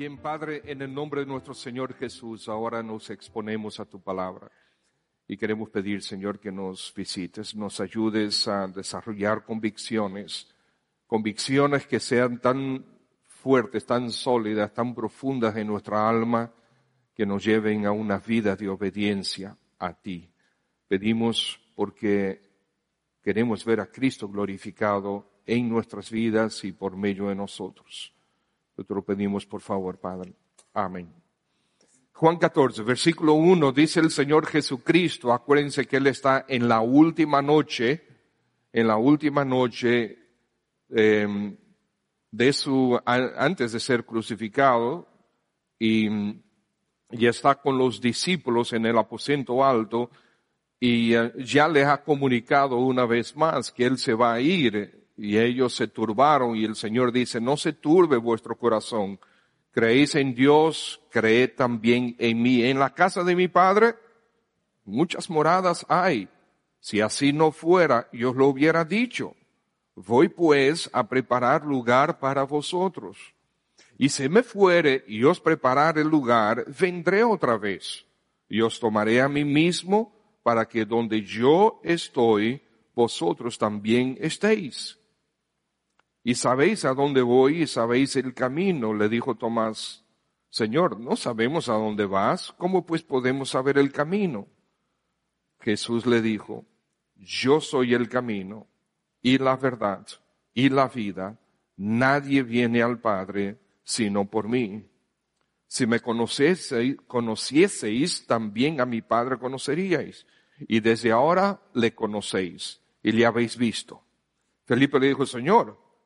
Bien, 0.00 0.16
Padre, 0.16 0.62
en 0.64 0.80
el 0.80 0.94
nombre 0.94 1.20
de 1.20 1.26
nuestro 1.26 1.52
Señor 1.52 1.92
Jesús, 1.92 2.48
ahora 2.48 2.82
nos 2.82 3.10
exponemos 3.10 3.80
a 3.80 3.84
tu 3.84 4.00
palabra. 4.00 4.50
Y 5.28 5.36
queremos 5.36 5.68
pedir, 5.68 6.02
Señor, 6.02 6.40
que 6.40 6.50
nos 6.50 6.90
visites, 6.96 7.54
nos 7.54 7.80
ayudes 7.80 8.48
a 8.48 8.66
desarrollar 8.68 9.44
convicciones, 9.44 10.48
convicciones 11.06 11.86
que 11.86 12.00
sean 12.00 12.40
tan 12.40 12.82
fuertes, 13.26 13.84
tan 13.84 14.10
sólidas, 14.10 14.72
tan 14.72 14.94
profundas 14.94 15.54
en 15.56 15.66
nuestra 15.66 16.08
alma, 16.08 16.50
que 17.14 17.26
nos 17.26 17.44
lleven 17.44 17.84
a 17.84 17.92
una 17.92 18.20
vida 18.20 18.56
de 18.56 18.70
obediencia 18.70 19.54
a 19.78 19.92
ti. 19.92 20.32
Pedimos 20.88 21.60
porque 21.74 22.40
queremos 23.22 23.66
ver 23.66 23.80
a 23.80 23.90
Cristo 23.90 24.30
glorificado 24.30 25.42
en 25.44 25.68
nuestras 25.68 26.10
vidas 26.10 26.64
y 26.64 26.72
por 26.72 26.96
medio 26.96 27.28
de 27.28 27.34
nosotros. 27.34 28.14
Te 28.84 28.94
lo 28.94 29.02
pedimos 29.02 29.46
por 29.46 29.60
favor, 29.60 29.98
Padre. 29.98 30.32
Amén. 30.72 31.12
Juan 32.12 32.36
14, 32.36 32.82
versículo 32.82 33.34
1, 33.34 33.72
dice 33.72 34.00
el 34.00 34.10
Señor 34.10 34.46
Jesucristo, 34.46 35.32
acuérdense 35.32 35.86
que 35.86 35.96
Él 35.96 36.06
está 36.06 36.44
en 36.48 36.68
la 36.68 36.80
última 36.80 37.40
noche, 37.40 38.02
en 38.72 38.86
la 38.86 38.96
última 38.96 39.44
noche 39.44 40.18
em, 40.90 41.56
de 42.30 42.52
su, 42.52 42.98
antes 43.06 43.72
de 43.72 43.80
ser 43.80 44.04
crucificado, 44.04 45.08
y, 45.78 46.08
y 47.10 47.26
está 47.26 47.54
con 47.54 47.78
los 47.78 48.00
discípulos 48.00 48.72
en 48.74 48.86
el 48.86 48.98
aposento 48.98 49.64
alto, 49.64 50.10
y 50.78 51.14
eh, 51.14 51.32
ya 51.38 51.68
les 51.68 51.86
ha 51.86 52.02
comunicado 52.02 52.76
una 52.76 53.06
vez 53.06 53.36
más 53.36 53.72
que 53.72 53.84
Él 53.84 53.98
se 53.98 54.14
va 54.14 54.34
a 54.34 54.40
ir 54.40 54.99
y 55.22 55.36
ellos 55.38 55.74
se 55.74 55.86
turbaron 55.86 56.56
y 56.56 56.64
el 56.64 56.74
Señor 56.74 57.12
dice, 57.12 57.42
no 57.42 57.58
se 57.58 57.74
turbe 57.74 58.16
vuestro 58.16 58.56
corazón. 58.56 59.20
Creéis 59.70 60.14
en 60.14 60.34
Dios, 60.34 60.98
creed 61.10 61.50
también 61.56 62.16
en 62.18 62.40
mí. 62.40 62.64
En 62.64 62.78
la 62.78 62.94
casa 62.94 63.22
de 63.22 63.36
mi 63.36 63.46
Padre 63.46 63.96
muchas 64.86 65.28
moradas 65.28 65.84
hay. 65.90 66.30
Si 66.80 67.02
así 67.02 67.34
no 67.34 67.52
fuera, 67.52 68.08
yo 68.14 68.30
os 68.30 68.36
lo 68.36 68.46
hubiera 68.46 68.82
dicho. 68.86 69.36
Voy 69.94 70.30
pues 70.30 70.88
a 70.94 71.06
preparar 71.06 71.66
lugar 71.66 72.18
para 72.18 72.44
vosotros. 72.44 73.18
Y 73.98 74.08
si 74.08 74.26
me 74.30 74.42
fuere 74.42 75.04
y 75.06 75.22
os 75.24 75.38
preparar 75.38 75.98
el 75.98 76.08
lugar, 76.08 76.64
vendré 76.80 77.24
otra 77.24 77.58
vez. 77.58 78.06
Y 78.48 78.62
os 78.62 78.80
tomaré 78.80 79.20
a 79.20 79.28
mí 79.28 79.44
mismo 79.44 80.14
para 80.42 80.66
que 80.66 80.86
donde 80.86 81.20
yo 81.20 81.78
estoy, 81.84 82.62
vosotros 82.94 83.58
también 83.58 84.16
estéis. 84.18 84.96
Y 86.22 86.34
sabéis 86.34 86.84
a 86.84 86.94
dónde 86.94 87.22
voy 87.22 87.62
y 87.62 87.66
sabéis 87.66 88.16
el 88.16 88.34
camino, 88.34 88.94
le 88.94 89.08
dijo 89.08 89.36
Tomás. 89.36 90.04
Señor, 90.50 90.98
no 90.98 91.16
sabemos 91.16 91.68
a 91.68 91.74
dónde 91.74 92.06
vas, 92.06 92.52
¿cómo 92.58 92.84
pues 92.84 93.02
podemos 93.02 93.50
saber 93.50 93.78
el 93.78 93.92
camino? 93.92 94.48
Jesús 95.60 96.06
le 96.06 96.20
dijo, 96.20 96.66
yo 97.14 97.60
soy 97.60 97.94
el 97.94 98.08
camino 98.08 98.66
y 99.22 99.38
la 99.38 99.56
verdad 99.56 100.06
y 100.54 100.68
la 100.68 100.88
vida. 100.88 101.38
Nadie 101.76 102.42
viene 102.42 102.82
al 102.82 103.00
Padre 103.00 103.58
sino 103.82 104.28
por 104.28 104.48
mí. 104.48 104.86
Si 105.66 105.86
me 105.86 106.00
conocieseis, 106.00 106.96
conocieseis, 107.06 108.26
también 108.26 108.80
a 108.80 108.86
mi 108.86 109.02
Padre 109.02 109.38
conoceríais. 109.38 110.26
Y 110.58 110.80
desde 110.80 111.12
ahora 111.12 111.62
le 111.74 111.94
conocéis 111.94 112.80
y 113.02 113.12
le 113.12 113.24
habéis 113.24 113.56
visto. 113.56 114.02
Felipe 114.64 114.98
le 114.98 115.08
dijo, 115.08 115.26
Señor, 115.26 115.78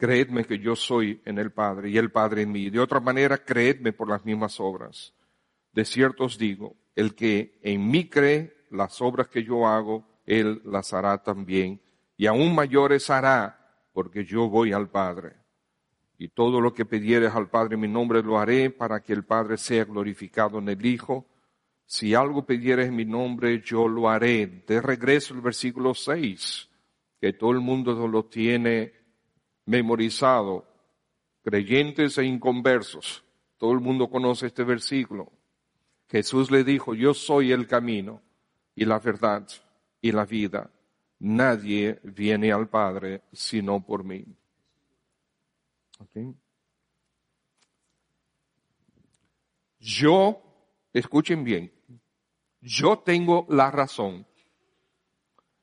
Creedme 0.00 0.46
que 0.46 0.58
yo 0.58 0.74
soy 0.74 1.20
en 1.26 1.38
el 1.38 1.52
Padre 1.52 1.90
y 1.90 1.98
el 1.98 2.10
Padre 2.10 2.40
en 2.40 2.52
mí. 2.52 2.70
De 2.70 2.80
otra 2.80 3.00
manera, 3.00 3.36
creedme 3.36 3.92
por 3.92 4.08
las 4.08 4.24
mismas 4.24 4.58
obras. 4.58 5.12
De 5.74 5.84
cierto 5.84 6.24
os 6.24 6.38
digo, 6.38 6.74
el 6.94 7.14
que 7.14 7.58
en 7.62 7.86
mí 7.90 8.08
cree, 8.08 8.64
las 8.70 9.02
obras 9.02 9.28
que 9.28 9.44
yo 9.44 9.68
hago, 9.68 10.08
él 10.24 10.62
las 10.64 10.94
hará 10.94 11.22
también. 11.22 11.82
Y 12.16 12.24
aún 12.24 12.54
mayores 12.54 13.10
hará, 13.10 13.90
porque 13.92 14.24
yo 14.24 14.48
voy 14.48 14.72
al 14.72 14.88
Padre. 14.88 15.34
Y 16.16 16.28
todo 16.28 16.62
lo 16.62 16.72
que 16.72 16.86
pidieres 16.86 17.34
al 17.34 17.50
Padre 17.50 17.74
en 17.74 17.80
mi 17.80 17.88
nombre 17.88 18.22
lo 18.22 18.38
haré 18.38 18.70
para 18.70 19.02
que 19.02 19.12
el 19.12 19.26
Padre 19.26 19.58
sea 19.58 19.84
glorificado 19.84 20.60
en 20.60 20.70
el 20.70 20.86
Hijo. 20.86 21.26
Si 21.84 22.14
algo 22.14 22.46
pidieres 22.46 22.88
en 22.88 22.96
mi 22.96 23.04
nombre, 23.04 23.60
yo 23.62 23.86
lo 23.86 24.08
haré. 24.08 24.46
De 24.66 24.80
regreso 24.80 25.34
el 25.34 25.42
versículo 25.42 25.92
6, 25.92 26.70
que 27.20 27.34
todo 27.34 27.50
el 27.50 27.60
mundo 27.60 28.08
lo 28.08 28.24
tiene 28.24 28.99
memorizado, 29.70 30.64
creyentes 31.44 32.18
e 32.18 32.24
inconversos. 32.24 33.22
Todo 33.56 33.72
el 33.72 33.78
mundo 33.78 34.10
conoce 34.10 34.46
este 34.48 34.64
versículo. 34.64 35.30
Jesús 36.08 36.50
le 36.50 36.64
dijo, 36.64 36.92
yo 36.92 37.14
soy 37.14 37.52
el 37.52 37.68
camino 37.68 38.20
y 38.74 38.84
la 38.84 38.98
verdad 38.98 39.46
y 40.00 40.10
la 40.10 40.24
vida. 40.24 40.68
Nadie 41.20 42.00
viene 42.02 42.50
al 42.50 42.68
Padre 42.68 43.22
sino 43.32 43.80
por 43.84 44.02
mí. 44.02 44.24
Yo, 49.78 50.42
escuchen 50.92 51.44
bien, 51.44 51.72
yo 52.60 52.98
tengo 52.98 53.46
la 53.48 53.70
razón 53.70 54.26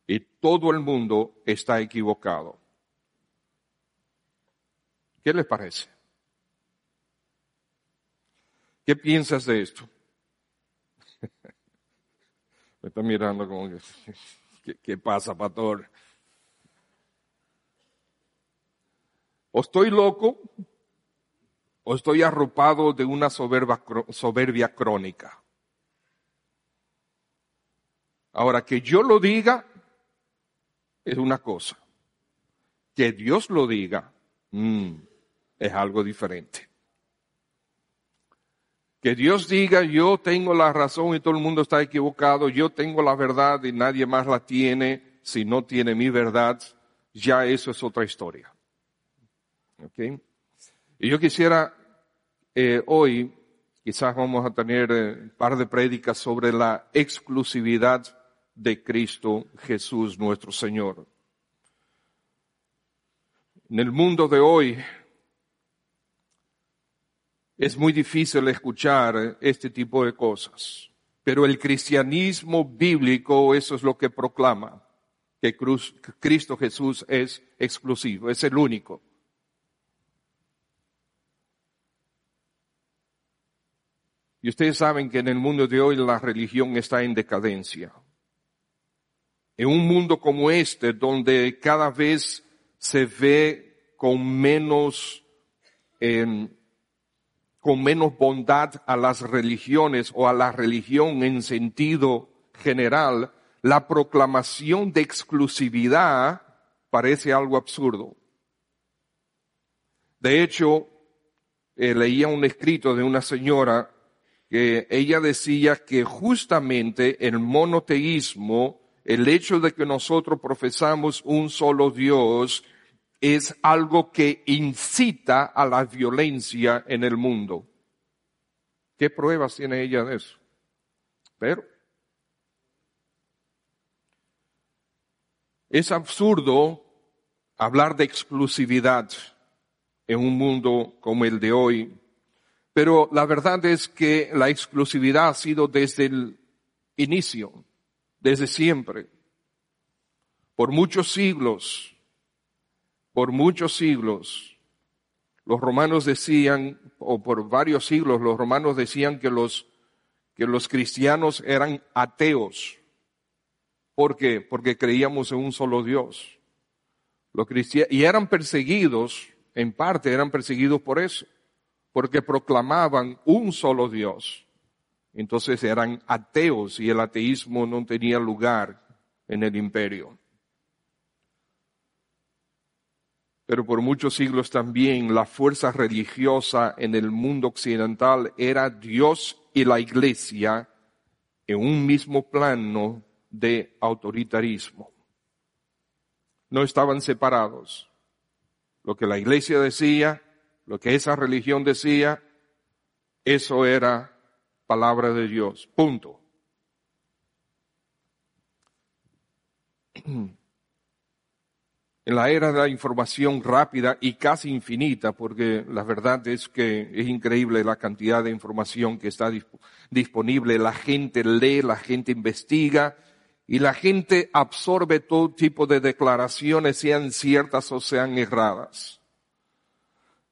y 0.07 0.21
todo 0.21 0.71
el 0.71 0.79
mundo 0.79 1.41
está 1.45 1.81
equivocado. 1.81 2.66
¿Qué 5.27 5.33
les 5.33 5.45
parece? 5.45 5.89
¿Qué 8.85 8.95
piensas 8.95 9.43
de 9.43 9.61
esto? 9.61 9.89
Me 12.81 12.87
está 12.87 13.01
mirando 13.03 13.45
como 13.45 13.67
que, 13.67 14.77
¿qué, 14.81 14.97
pasa, 14.97 15.35
pastor? 15.35 15.89
O 19.51 19.59
estoy 19.59 19.89
loco, 19.89 20.39
o 21.83 21.93
estoy 21.93 22.21
arropado 22.21 22.93
de 22.93 23.03
una 23.03 23.29
soberbia 23.29 24.73
crónica. 24.73 25.43
Ahora, 28.31 28.63
que 28.63 28.79
yo 28.79 29.03
lo 29.03 29.19
diga 29.19 29.67
es 31.03 31.17
una 31.17 31.39
cosa. 31.39 31.77
Que 32.95 33.11
Dios 33.11 33.49
lo 33.49 33.67
diga, 33.67 34.13
mmm, 34.51 34.95
es 35.59 35.73
algo 35.73 36.03
diferente. 36.03 36.67
Que 39.01 39.15
Dios 39.15 39.47
diga, 39.47 39.83
yo 39.83 40.17
tengo 40.17 40.53
la 40.53 40.73
razón 40.73 41.15
y 41.15 41.19
todo 41.19 41.35
el 41.35 41.41
mundo 41.41 41.61
está 41.61 41.81
equivocado, 41.81 42.49
yo 42.49 42.69
tengo 42.69 43.01
la 43.01 43.15
verdad 43.15 43.63
y 43.63 43.71
nadie 43.71 44.05
más 44.05 44.25
la 44.27 44.45
tiene, 44.45 45.19
si 45.21 45.45
no 45.45 45.63
tiene 45.63 45.95
mi 45.95 46.09
verdad, 46.09 46.61
ya 47.13 47.45
eso 47.45 47.71
es 47.71 47.83
otra 47.83 48.03
historia. 48.03 48.53
¿Okay? 49.83 50.19
Y 50.99 51.09
yo 51.09 51.19
quisiera 51.19 51.73
eh, 52.55 52.81
hoy 52.87 53.31
Quizás 53.87 54.13
vamos 54.17 54.45
a 54.45 54.49
tener 54.49 54.91
eh, 54.91 55.13
un 55.13 55.29
par 55.29 55.55
de 55.55 55.65
prédicas 55.65 56.17
sobre 56.17 56.51
la 56.51 56.89
exclusividad 56.91 58.05
de 58.53 58.83
Cristo 58.83 59.47
Jesús 59.59 60.19
nuestro 60.19 60.51
Señor. 60.51 61.07
En 63.69 63.79
el 63.79 63.93
mundo 63.93 64.27
de 64.27 64.41
hoy 64.41 64.77
es 67.57 67.75
muy 67.75 67.91
difícil 67.91 68.47
escuchar 68.47 69.37
este 69.41 69.69
tipo 69.69 70.05
de 70.05 70.13
cosas, 70.13 70.91
pero 71.23 71.45
el 71.45 71.57
cristianismo 71.57 72.63
bíblico 72.63 73.55
eso 73.55 73.75
es 73.75 73.83
lo 73.83 73.97
que 73.97 74.09
proclama, 74.09 74.83
que 75.41 75.55
Cristo 76.19 76.55
Jesús 76.55 77.03
es 77.07 77.41
exclusivo, 77.57 78.29
es 78.29 78.43
el 78.43 78.57
único. 78.57 79.01
Y 84.41 84.49
ustedes 84.49 84.77
saben 84.77 85.09
que 85.09 85.19
en 85.19 85.27
el 85.27 85.35
mundo 85.35 85.67
de 85.67 85.81
hoy 85.81 85.95
la 85.95 86.19
religión 86.19 86.77
está 86.77 87.03
en 87.03 87.13
decadencia. 87.13 87.91
En 89.57 89.67
un 89.67 89.87
mundo 89.87 90.19
como 90.19 90.51
este, 90.51 90.93
donde 90.93 91.59
cada 91.59 91.89
vez 91.89 92.43
se 92.77 93.07
ve 93.07 93.93
con 93.97 94.39
menos, 94.39 95.23
con 97.67 97.83
menos 97.83 98.17
bondad 98.17 98.81
a 98.85 98.95
las 98.95 99.19
religiones 99.19 100.13
o 100.15 100.29
a 100.29 100.31
la 100.31 100.53
religión 100.53 101.21
en 101.21 101.41
sentido 101.41 102.29
general, 102.53 103.33
la 103.61 103.89
proclamación 103.89 104.93
de 104.93 105.01
exclusividad 105.01 106.43
parece 106.89 107.33
algo 107.33 107.57
absurdo. 107.57 108.15
De 110.21 110.43
hecho, 110.43 110.87
eh, 111.75 111.93
leía 111.93 112.29
un 112.29 112.45
escrito 112.45 112.95
de 112.95 113.03
una 113.03 113.21
señora 113.21 113.91
que 114.49 114.87
ella 114.89 115.19
decía 115.19 115.75
que 115.75 116.05
justamente 116.05 117.27
el 117.27 117.37
monoteísmo, 117.37 118.79
el 119.03 119.27
hecho 119.27 119.59
de 119.59 119.73
que 119.73 119.85
nosotros 119.85 120.39
profesamos 120.39 121.21
un 121.25 121.49
solo 121.49 121.91
Dios, 121.91 122.63
es 123.19 123.55
algo 123.61 124.11
que 124.11 124.43
incita 124.45 125.45
a 125.45 125.65
la 125.65 125.85
violencia 125.85 126.83
en 126.87 127.03
el 127.03 127.17
mundo. 127.17 127.67
¿Qué 128.97 129.09
pruebas 129.09 129.55
tiene 129.55 129.81
ella 129.81 130.03
de 130.03 130.15
eso? 130.15 130.37
Pero 131.39 131.63
es 135.69 135.91
absurdo 135.91 136.83
hablar 137.57 137.95
de 137.95 138.03
exclusividad 138.03 139.09
en 140.07 140.19
un 140.19 140.37
mundo 140.37 140.95
como 140.99 141.25
el 141.25 141.39
de 141.39 141.51
hoy, 141.51 141.99
pero 142.73 143.09
la 143.11 143.25
verdad 143.25 143.63
es 143.65 143.87
que 143.87 144.29
la 144.33 144.49
exclusividad 144.49 145.29
ha 145.29 145.33
sido 145.33 145.67
desde 145.67 146.05
el 146.05 146.39
inicio, 146.95 147.65
desde 148.19 148.47
siempre. 148.47 149.07
Por 150.55 150.71
muchos 150.71 151.11
siglos, 151.11 151.96
por 153.17 153.31
muchos 153.31 153.75
siglos, 153.75 154.59
los 155.43 155.59
romanos 155.59 156.05
decían, 156.05 156.79
o 156.99 157.23
por 157.23 157.49
varios 157.49 157.87
siglos, 157.87 158.21
los 158.21 158.37
romanos 158.37 158.77
decían 158.77 159.17
que 159.17 159.31
los, 159.31 159.65
que 160.35 160.45
los 160.45 160.67
cristianos 160.67 161.43
eran 161.47 161.81
ateos. 161.95 162.77
¿Por 163.95 164.17
qué? 164.17 164.39
Porque 164.39 164.77
creíamos 164.77 165.31
en 165.31 165.39
un 165.39 165.51
solo 165.51 165.81
Dios. 165.81 166.37
Los 167.33 167.47
cristianos, 167.47 167.91
y 167.91 168.03
eran 168.03 168.27
perseguidos, 168.27 169.29
en 169.55 169.73
parte 169.73 170.13
eran 170.13 170.29
perseguidos 170.29 170.79
por 170.83 170.99
eso 170.99 171.25
porque 171.93 172.21
proclamaban 172.21 173.19
un 173.25 173.51
solo 173.51 173.89
Dios. 173.89 174.45
Entonces 175.11 175.63
eran 175.63 176.03
ateos 176.05 176.79
y 176.79 176.91
el 176.91 176.99
ateísmo 176.99 177.65
no 177.65 177.83
tenía 177.83 178.19
lugar 178.19 178.85
en 179.27 179.41
el 179.41 179.55
imperio. 179.55 180.19
Pero 183.47 183.65
por 183.65 183.81
muchos 183.81 184.13
siglos 184.13 184.51
también 184.51 185.15
la 185.15 185.25
fuerza 185.25 185.71
religiosa 185.71 186.75
en 186.77 186.93
el 186.93 187.09
mundo 187.09 187.47
occidental 187.47 188.33
era 188.37 188.69
Dios 188.69 189.41
y 189.53 189.65
la 189.65 189.79
iglesia 189.79 190.69
en 191.47 191.57
un 191.57 191.85
mismo 191.85 192.29
plano 192.29 193.03
de 193.31 193.75
autoritarismo. 193.81 194.91
No 196.49 196.61
estaban 196.61 197.01
separados. 197.01 197.89
Lo 198.83 198.95
que 198.95 199.07
la 199.07 199.17
iglesia 199.17 199.59
decía 199.59 200.21
lo 200.67 200.79
que 200.79 200.93
esa 200.95 201.15
religión 201.15 201.63
decía, 201.63 202.21
eso 203.23 203.65
era 203.65 204.19
palabra 204.67 205.13
de 205.13 205.27
Dios. 205.29 205.67
Punto. 205.73 206.19
En 212.07 212.15
la 212.15 212.29
era 212.29 212.53
de 212.53 212.59
la 212.59 212.69
información 212.69 213.43
rápida 213.43 213.97
y 213.99 214.13
casi 214.13 214.49
infinita, 214.49 215.11
porque 215.11 215.65
la 215.67 215.83
verdad 215.83 216.25
es 216.29 216.47
que 216.47 216.89
es 216.93 217.05
increíble 217.05 217.65
la 217.65 217.75
cantidad 217.75 218.23
de 218.23 218.29
información 218.29 218.97
que 218.97 219.09
está 219.09 219.29
disponible, 219.91 220.57
la 220.57 220.71
gente 220.71 221.25
lee, 221.25 221.61
la 221.61 221.75
gente 221.75 222.13
investiga 222.13 222.95
y 223.45 223.59
la 223.59 223.73
gente 223.73 224.29
absorbe 224.31 225.01
todo 225.01 225.35
tipo 225.35 225.67
de 225.67 225.81
declaraciones, 225.81 226.77
sean 226.77 227.11
ciertas 227.11 227.73
o 227.73 227.81
sean 227.81 228.17
erradas. 228.17 229.01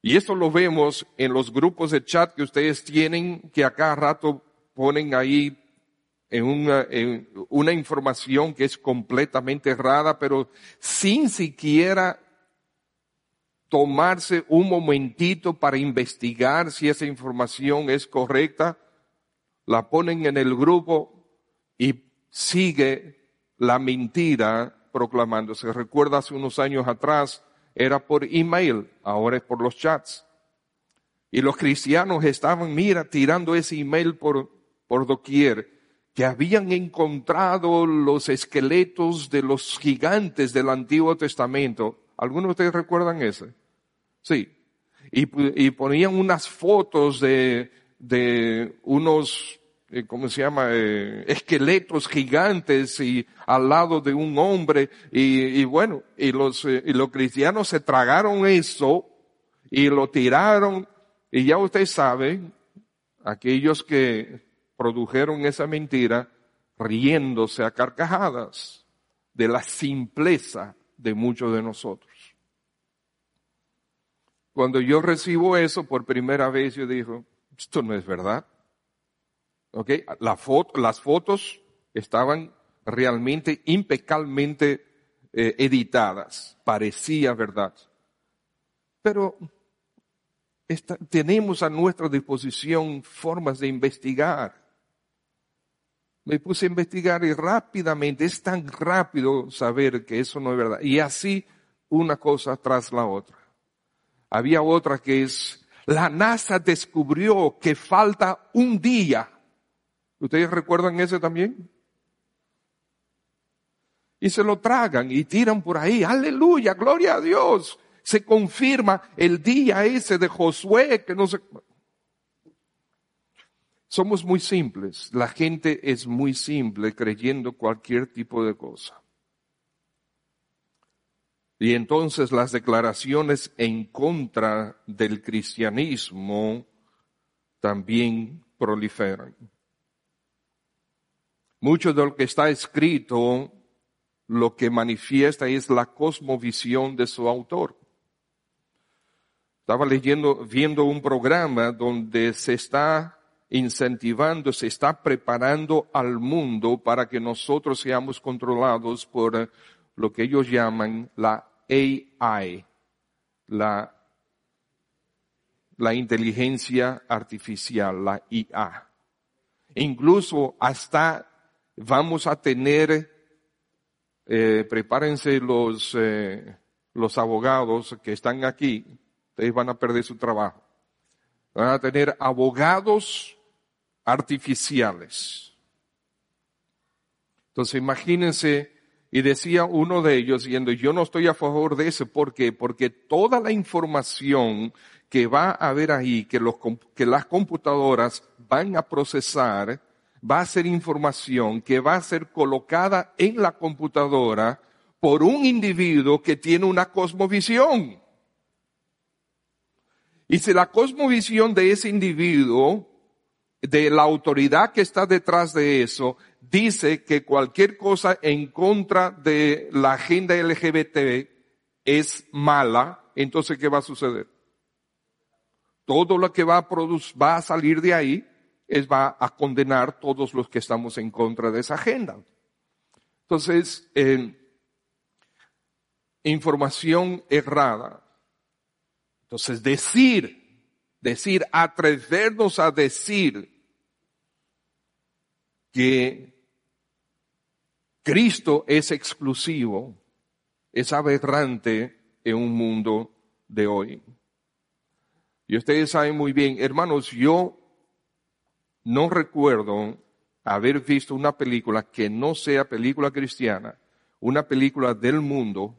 Y 0.01 0.16
esto 0.16 0.33
lo 0.33 0.50
vemos 0.51 1.06
en 1.18 1.33
los 1.33 1.51
grupos 1.51 1.92
de 1.92 2.06
chat 2.06 2.33
que 2.36 2.44
ustedes 2.44 2.86
tienen, 2.86 3.51
que 3.54 3.66
a 3.66 3.74
cada 3.74 3.95
rato 3.95 4.42
ponen 4.74 5.13
ahí 5.13 5.62
en 6.38 7.28
una, 7.50 7.74
información 7.74 8.54
que 8.54 8.66
es 8.66 8.78
completamente 8.78 9.70
errada, 9.70 10.20
pero 10.20 10.50
sin 10.80 11.30
siquiera 11.30 12.20
tomarse 13.70 14.44
un 14.48 14.70
momentito 14.70 15.54
para 15.54 15.78
investigar 15.78 16.72
si 16.72 16.90
esa 16.90 17.06
información 17.06 17.90
es 17.90 18.08
correcta, 18.08 18.78
la 19.66 19.90
ponen 19.90 20.26
en 20.26 20.38
el 20.38 20.56
grupo 20.56 21.26
y 21.78 22.04
sigue 22.30 23.30
la 23.58 23.80
mentira 23.80 24.76
proclamándose. 24.92 25.72
Recuerda 25.74 26.20
hace 26.20 26.34
unos 26.34 26.60
años 26.60 26.88
atrás, 26.88 27.44
era 27.74 28.00
por 28.00 28.24
email, 28.24 28.90
ahora 29.04 29.38
es 29.38 29.44
por 29.44 29.62
los 29.62 29.78
chats. 29.78 30.26
Y 31.31 31.42
los 31.42 31.58
cristianos 31.58 32.24
estaban, 32.24 32.74
mira, 32.74 33.10
tirando 33.10 33.56
ese 33.56 33.78
email 33.78 34.16
por, 34.16 34.50
por 34.88 35.06
doquier, 35.06 35.75
que 36.16 36.26
habían 36.26 36.72
encontrado 36.72 37.86
los 37.86 38.30
esqueletos 38.30 39.30
de 39.30 39.44
los 39.44 39.78
gigantes 39.78 40.54
del 40.54 40.69
Antiguo 40.69 41.16
Testamento. 41.18 42.00
¿Algunos 42.18 42.48
de 42.48 42.52
ustedes 42.52 42.74
recuerdan 42.74 43.22
ese? 43.22 43.54
Sí. 44.22 44.50
Y, 45.12 45.28
y 45.64 45.72
ponían 45.72 46.16
unas 46.16 46.48
fotos 46.48 47.19
de, 47.19 47.69
de 48.00 48.80
unos 48.84 49.60
eh, 49.90 50.06
¿cómo 50.07 50.30
se 50.30 50.42
llama? 50.42 50.69
Eh, 50.72 51.26
esqueletos 51.28 52.07
gigantes 52.07 53.00
y 53.00 53.26
al 53.45 53.69
lado 53.69 54.02
de 54.02 54.14
un 54.14 54.38
hombre 54.38 54.90
y, 55.12 55.64
bueno, 55.64 56.02
y 56.18 56.31
los, 56.31 56.66
eh, 56.66 56.81
y 56.86 56.94
los 56.94 57.10
cristianos 57.12 57.68
se 57.68 57.80
tragaron 57.81 58.48
eso 58.48 59.06
y 59.69 59.90
lo 59.90 60.10
tiraron 60.10 60.88
y 61.31 61.45
ya 61.45 61.57
usted 61.57 61.86
sabe, 61.86 62.42
aquellos 63.24 63.84
que 63.84 64.44
produjeron 64.78 65.46
esa 65.46 65.68
mentira 65.68 66.32
riéndose 66.78 67.64
a 67.64 67.72
carcajadas 67.72 68.86
de 69.34 69.48
la 69.48 69.62
simpleza 69.64 70.76
de 70.98 71.14
muchos 71.14 71.54
de 71.54 71.62
nosotros. 71.62 72.12
Cuando 74.54 74.80
yo 74.80 75.02
recibo 75.02 75.58
eso 75.58 75.84
por 75.84 76.06
primera 76.06 76.50
vez, 76.50 76.76
yo 76.76 76.88
digo, 76.88 77.26
esto 77.58 77.82
no 77.82 77.94
es 77.94 78.06
verdad. 78.06 78.48
La 80.20 80.38
foto, 80.38 80.80
las 80.80 81.02
fotos 81.02 81.62
estaban 81.94 82.54
realmente 82.86 83.62
impecablemente 83.66 84.86
eh, 85.34 85.56
editadas, 85.58 86.58
parecía 86.64 87.34
verdad. 87.34 87.74
Pero 89.02 89.38
tenemos 91.10 91.62
a 91.62 91.70
nuestra 91.70 92.08
disposición 92.08 93.04
formas 93.04 93.60
de 93.60 93.68
investigar. 93.68 94.65
Me 96.26 96.40
puse 96.40 96.66
a 96.66 96.70
investigar 96.70 97.24
y 97.24 97.34
rápidamente, 97.34 98.26
es 98.26 98.42
tan 98.42 98.68
rápido 98.68 99.50
saber 99.52 100.06
que 100.06 100.20
eso 100.20 100.40
no 100.40 100.52
es 100.52 100.58
verdad. 100.58 100.82
Y 100.82 101.00
así 101.00 101.46
una 101.90 102.18
cosa 102.18 102.58
tras 102.58 102.92
la 102.92 103.06
otra. 103.06 103.38
Había 104.30 104.62
otra 104.62 104.98
que 104.98 105.24
es, 105.24 105.66
la 105.86 106.10
NASA 106.10 106.60
descubrió 106.60 107.58
que 107.62 107.76
falta 107.76 108.50
un 108.54 108.82
día 108.82 109.32
¿Ustedes 110.20 110.50
recuerdan 110.50 111.00
ese 111.00 111.20
también? 111.20 111.70
Y 114.20 114.30
se 114.30 114.44
lo 114.44 114.60
tragan 114.60 115.12
y 115.12 115.24
tiran 115.26 115.62
por 115.62 115.78
ahí. 115.78 116.04
Aleluya, 116.04 116.74
gloria 116.74 117.16
a 117.16 117.22
Dios. 117.22 117.78
Se 118.02 118.24
confirma 118.24 119.02
el 119.18 119.44
día 119.44 119.86
ese 119.86 120.18
de 120.18 120.28
Josué 120.28 121.04
que 121.06 121.16
no 121.16 121.28
se... 121.28 121.40
Somos 123.95 124.25
muy 124.25 124.42
simples. 124.42 125.09
La 125.14 125.30
gente 125.30 125.90
es 125.90 126.06
muy 126.06 126.33
simple 126.33 126.94
creyendo 126.94 127.54
cualquier 127.54 128.11
tipo 128.11 128.44
de 128.44 128.54
cosa. 128.54 129.02
Y 131.59 131.75
entonces 131.75 132.33
las 132.33 132.52
declaraciones 132.52 133.54
en 133.56 133.85
contra 133.85 134.75
del 134.85 135.21
cristianismo 135.21 136.68
también 137.61 138.44
proliferan. 138.57 139.33
Mucho 141.61 141.94
de 141.94 142.04
lo 142.04 142.18
que 142.18 142.25
está 142.25 142.49
escrito 142.49 143.49
lo 144.28 144.57
que 144.57 144.69
manifiesta 144.69 145.47
es 145.47 145.69
la 145.69 145.85
cosmovisión 145.85 146.97
de 146.97 147.07
su 147.07 147.30
autor. 147.30 147.80
Estaba 149.61 149.85
leyendo, 149.85 150.45
viendo 150.45 150.83
un 150.83 151.02
programa 151.02 151.71
donde 151.71 152.33
se 152.33 152.56
está 152.56 153.15
incentivando, 153.49 154.52
se 154.52 154.68
está 154.68 155.02
preparando 155.02 155.90
al 155.94 156.19
mundo 156.19 156.78
para 156.78 157.07
que 157.07 157.19
nosotros 157.19 157.80
seamos 157.80 158.19
controlados 158.19 159.06
por 159.06 159.52
lo 159.95 160.11
que 160.11 160.23
ellos 160.23 160.49
llaman 160.49 161.09
la 161.16 161.47
AI, 161.69 162.66
la, 163.47 163.92
inteligencia 165.94 167.04
artificial, 167.07 168.04
la 168.04 168.23
IA. 168.30 168.87
Incluso 169.75 170.56
hasta 170.59 171.30
vamos 171.75 172.28
a 172.28 172.42
tener, 172.42 173.11
eh, 174.25 174.66
prepárense 174.69 175.40
los, 175.40 175.95
eh, 175.97 176.57
los 176.94 177.18
abogados 177.18 177.97
que 178.02 178.14
están 178.14 178.44
aquí, 178.44 178.85
ustedes 179.30 179.54
van 179.54 179.69
a 179.69 179.78
perder 179.78 180.04
su 180.04 180.18
trabajo. 180.18 180.64
Van 181.54 181.69
a 181.69 181.80
tener 181.80 182.16
abogados 182.19 183.34
artificiales. 184.06 185.54
Entonces 187.50 187.76
imagínense 187.76 188.74
y 189.12 189.21
decía 189.21 189.66
uno 189.66 190.02
de 190.02 190.18
ellos, 190.18 190.44
diciendo, 190.44 190.71
yo 190.71 190.94
no 190.94 191.02
estoy 191.04 191.28
a 191.28 191.33
favor 191.33 191.76
de 191.76 191.88
eso. 191.88 192.06
¿Por 192.06 192.33
qué? 192.33 192.52
Porque 192.52 192.90
toda 192.90 193.40
la 193.40 193.52
información 193.52 194.74
que 195.09 195.28
va 195.28 195.52
a 195.52 195.69
haber 195.69 195.92
ahí, 195.92 196.26
que, 196.26 196.40
los, 196.40 196.56
que 196.94 197.06
las 197.06 197.26
computadoras 197.26 198.24
van 198.38 198.76
a 198.76 198.81
procesar, 198.81 199.81
va 200.30 200.42
a 200.42 200.45
ser 200.45 200.66
información 200.66 201.62
que 201.62 201.80
va 201.80 201.95
a 201.95 202.02
ser 202.02 202.31
colocada 202.31 203.14
en 203.18 203.42
la 203.42 203.54
computadora 203.54 204.59
por 205.00 205.24
un 205.24 205.45
individuo 205.45 206.21
que 206.21 206.35
tiene 206.35 206.66
una 206.66 206.92
cosmovisión. 206.92 208.02
Y 210.28 210.40
si 210.40 210.54
la 210.54 210.71
cosmovisión 210.71 211.54
de 211.54 211.71
ese 211.71 211.90
individuo, 211.90 212.94
de 213.68 213.90
la 213.90 214.04
autoridad 214.04 214.72
que 214.72 214.81
está 214.81 215.06
detrás 215.06 215.54
de 215.54 215.81
eso, 215.81 216.18
dice 216.42 217.04
que 217.04 217.24
cualquier 217.24 217.78
cosa 217.78 218.18
en 218.22 218.48
contra 218.48 219.12
de 219.12 219.69
la 219.72 219.94
agenda 219.94 220.36
LGBT 220.36 221.30
es 221.84 222.28
mala, 222.31 223.04
entonces 223.16 223.57
¿qué 223.57 223.68
va 223.68 223.80
a 223.80 223.84
suceder? 223.84 224.28
Todo 225.86 226.18
lo 226.18 226.34
que 226.34 226.44
va 226.44 226.57
a, 226.57 226.68
producir, 226.68 227.22
va 227.22 227.38
a 227.38 227.42
salir 227.42 227.81
de 227.81 227.94
ahí 227.94 228.28
es 228.68 228.88
va 228.88 229.16
a 229.19 229.30
condenar 229.30 230.00
todos 230.00 230.34
los 230.34 230.50
que 230.50 230.60
estamos 230.60 230.98
en 230.98 231.12
contra 231.12 231.52
de 231.52 231.60
esa 231.60 231.76
agenda. 231.76 232.18
Entonces, 233.22 233.92
información 236.24 237.24
errada. 237.30 238.04
Entonces, 239.24 239.62
decir, 239.62 240.64
decir, 241.02 241.45
atrevernos 241.52 242.60
a 242.60 242.72
decir 242.72 243.55
que 245.76 246.34
Cristo 248.02 248.64
es 248.66 248.92
exclusivo, 248.92 249.94
es 250.72 250.94
aberrante 250.94 252.00
en 252.24 252.38
un 252.38 252.54
mundo 252.54 253.12
de 253.50 253.68
hoy. 253.68 254.02
Y 255.48 255.58
ustedes 255.58 255.92
saben 255.92 256.16
muy 256.16 256.32
bien, 256.32 256.56
hermanos, 256.60 257.12
yo 257.12 257.60
no 258.86 259.10
recuerdo 259.10 259.98
haber 260.46 260.80
visto 260.80 261.14
una 261.14 261.36
película 261.36 261.84
que 261.84 262.10
no 262.10 262.36
sea 262.36 262.70
película 262.70 263.12
cristiana, 263.12 263.78
una 264.22 264.48
película 264.48 264.94
del 264.94 265.20
mundo, 265.20 265.76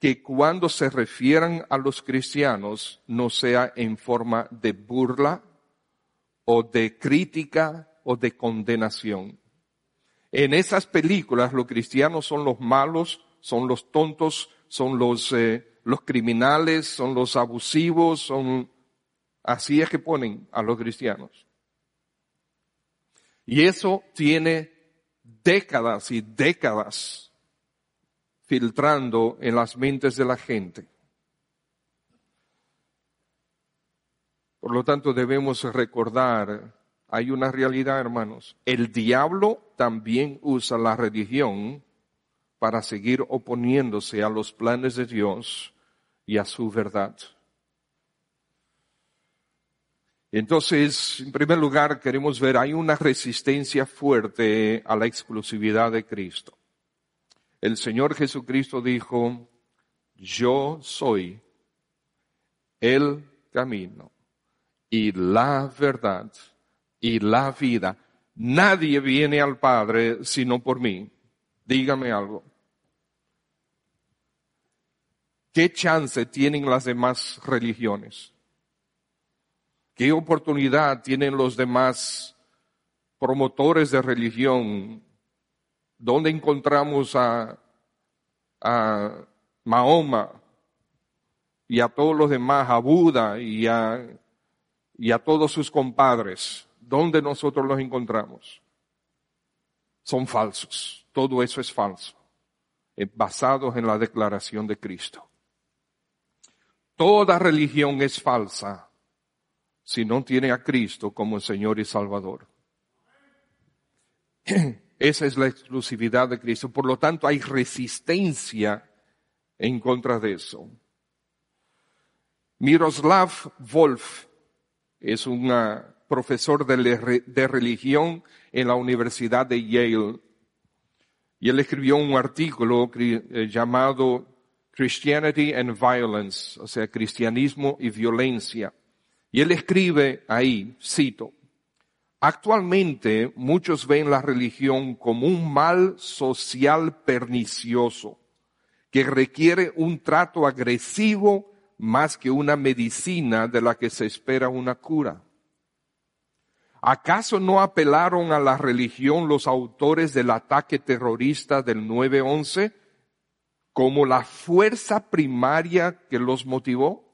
que 0.00 0.22
cuando 0.22 0.70
se 0.70 0.88
refieran 0.88 1.66
a 1.68 1.76
los 1.76 2.00
cristianos 2.00 3.02
no 3.06 3.28
sea 3.28 3.74
en 3.76 3.98
forma 3.98 4.48
de 4.50 4.72
burla 4.72 5.42
o 6.46 6.62
de 6.62 6.96
crítica 6.96 7.91
o 8.04 8.16
de 8.16 8.36
condenación. 8.36 9.38
En 10.30 10.54
esas 10.54 10.86
películas 10.86 11.52
los 11.52 11.66
cristianos 11.66 12.26
son 12.26 12.44
los 12.44 12.58
malos, 12.58 13.24
son 13.40 13.68
los 13.68 13.90
tontos, 13.92 14.48
son 14.68 14.98
los, 14.98 15.32
eh, 15.32 15.80
los 15.84 16.00
criminales, 16.02 16.86
son 16.86 17.14
los 17.14 17.36
abusivos, 17.36 18.20
son... 18.20 18.70
Así 19.42 19.82
es 19.82 19.90
que 19.90 19.98
ponen 19.98 20.48
a 20.52 20.62
los 20.62 20.78
cristianos. 20.78 21.46
Y 23.44 23.64
eso 23.64 24.04
tiene 24.14 24.72
décadas 25.22 26.10
y 26.12 26.20
décadas 26.20 27.32
filtrando 28.44 29.36
en 29.40 29.56
las 29.56 29.76
mentes 29.76 30.16
de 30.16 30.24
la 30.24 30.36
gente. 30.36 30.86
Por 34.60 34.72
lo 34.72 34.84
tanto, 34.84 35.12
debemos 35.12 35.64
recordar 35.64 36.81
hay 37.12 37.30
una 37.30 37.52
realidad, 37.52 38.00
hermanos. 38.00 38.56
El 38.64 38.90
diablo 38.90 39.74
también 39.76 40.38
usa 40.40 40.78
la 40.78 40.96
religión 40.96 41.84
para 42.58 42.80
seguir 42.80 43.22
oponiéndose 43.28 44.22
a 44.22 44.30
los 44.30 44.50
planes 44.50 44.96
de 44.96 45.04
Dios 45.04 45.74
y 46.24 46.38
a 46.38 46.46
su 46.46 46.70
verdad. 46.70 47.14
Entonces, 50.30 51.20
en 51.20 51.32
primer 51.32 51.58
lugar, 51.58 52.00
queremos 52.00 52.40
ver, 52.40 52.56
hay 52.56 52.72
una 52.72 52.96
resistencia 52.96 53.84
fuerte 53.84 54.82
a 54.86 54.96
la 54.96 55.04
exclusividad 55.04 55.92
de 55.92 56.06
Cristo. 56.06 56.56
El 57.60 57.76
Señor 57.76 58.14
Jesucristo 58.14 58.80
dijo, 58.80 59.50
yo 60.14 60.78
soy 60.80 61.38
el 62.80 63.22
camino 63.52 64.10
y 64.88 65.12
la 65.12 65.70
verdad 65.78 66.32
y 67.02 67.18
la 67.18 67.50
vida. 67.50 67.98
Nadie 68.36 69.00
viene 69.00 69.40
al 69.40 69.58
Padre 69.58 70.24
sino 70.24 70.62
por 70.62 70.80
mí. 70.80 71.10
Dígame 71.66 72.10
algo. 72.10 72.42
¿Qué 75.52 75.70
chance 75.70 76.24
tienen 76.24 76.64
las 76.64 76.84
demás 76.84 77.38
religiones? 77.44 78.32
¿Qué 79.94 80.12
oportunidad 80.12 81.02
tienen 81.02 81.36
los 81.36 81.56
demás 81.56 82.34
promotores 83.18 83.90
de 83.90 84.00
religión? 84.00 85.02
¿Dónde 85.98 86.30
encontramos 86.30 87.14
a, 87.16 87.58
a 88.60 89.26
Mahoma 89.64 90.30
y 91.68 91.80
a 91.80 91.88
todos 91.88 92.16
los 92.16 92.30
demás, 92.30 92.70
a 92.70 92.78
Buda 92.78 93.38
y 93.38 93.66
a, 93.66 94.06
y 94.96 95.10
a 95.10 95.18
todos 95.18 95.52
sus 95.52 95.70
compadres? 95.70 96.66
¿Dónde 96.84 97.22
nosotros 97.22 97.64
los 97.64 97.78
encontramos? 97.78 98.60
Son 100.02 100.26
falsos. 100.26 101.06
Todo 101.12 101.42
eso 101.42 101.60
es 101.60 101.72
falso. 101.72 102.16
Basados 103.14 103.76
en 103.76 103.86
la 103.86 103.98
declaración 103.98 104.66
de 104.66 104.78
Cristo. 104.78 105.28
Toda 106.96 107.38
religión 107.38 108.02
es 108.02 108.20
falsa 108.20 108.88
si 109.82 110.04
no 110.04 110.22
tiene 110.22 110.52
a 110.52 110.62
Cristo 110.62 111.12
como 111.12 111.40
Señor 111.40 111.78
y 111.80 111.84
Salvador. 111.84 112.46
Esa 114.98 115.26
es 115.26 115.36
la 115.36 115.46
exclusividad 115.46 116.28
de 116.28 116.38
Cristo. 116.38 116.68
Por 116.70 116.86
lo 116.86 116.98
tanto, 116.98 117.26
hay 117.26 117.38
resistencia 117.40 118.88
en 119.58 119.80
contra 119.80 120.18
de 120.18 120.34
eso. 120.34 120.68
Miroslav 122.58 123.30
Wolf 123.58 124.26
es 125.00 125.26
una 125.26 125.91
profesor 126.12 126.66
de, 126.66 127.46
religión 127.48 128.22
en 128.52 128.68
la 128.68 128.74
Universidad 128.74 129.46
de 129.46 129.66
Yale. 129.66 130.20
Y 131.40 131.48
él 131.48 131.58
escribió 131.58 131.96
un 131.96 132.14
artículo 132.18 132.90
eh, 132.94 133.48
llamado 133.50 134.26
Christianity 134.72 135.54
and 135.54 135.74
Violence, 135.74 136.60
o 136.60 136.66
sea, 136.66 136.86
cristianismo 136.86 137.78
y 137.80 137.88
violencia. 137.88 138.74
Y 139.30 139.40
él 139.40 139.52
escribe 139.52 140.22
ahí, 140.28 140.76
cito, 140.82 141.32
actualmente 142.20 143.32
muchos 143.34 143.86
ven 143.86 144.10
la 144.10 144.20
religión 144.20 144.94
como 144.96 145.26
un 145.26 145.50
mal 145.50 145.94
social 145.96 146.94
pernicioso 147.06 148.20
que 148.90 149.02
requiere 149.04 149.72
un 149.76 149.98
trato 149.98 150.46
agresivo 150.46 151.50
más 151.78 152.18
que 152.18 152.30
una 152.30 152.54
medicina 152.54 153.48
de 153.48 153.62
la 153.62 153.76
que 153.76 153.88
se 153.88 154.04
espera 154.04 154.50
una 154.50 154.74
cura. 154.74 155.22
¿Acaso 156.84 157.38
no 157.38 157.60
apelaron 157.60 158.32
a 158.32 158.40
la 158.40 158.58
religión 158.58 159.28
los 159.28 159.46
autores 159.46 160.12
del 160.14 160.30
ataque 160.30 160.80
terrorista 160.80 161.62
del 161.62 161.88
9-11 161.88 162.74
como 163.72 164.04
la 164.04 164.24
fuerza 164.24 165.08
primaria 165.08 166.00
que 166.10 166.18
los 166.18 166.44
motivó? 166.44 167.08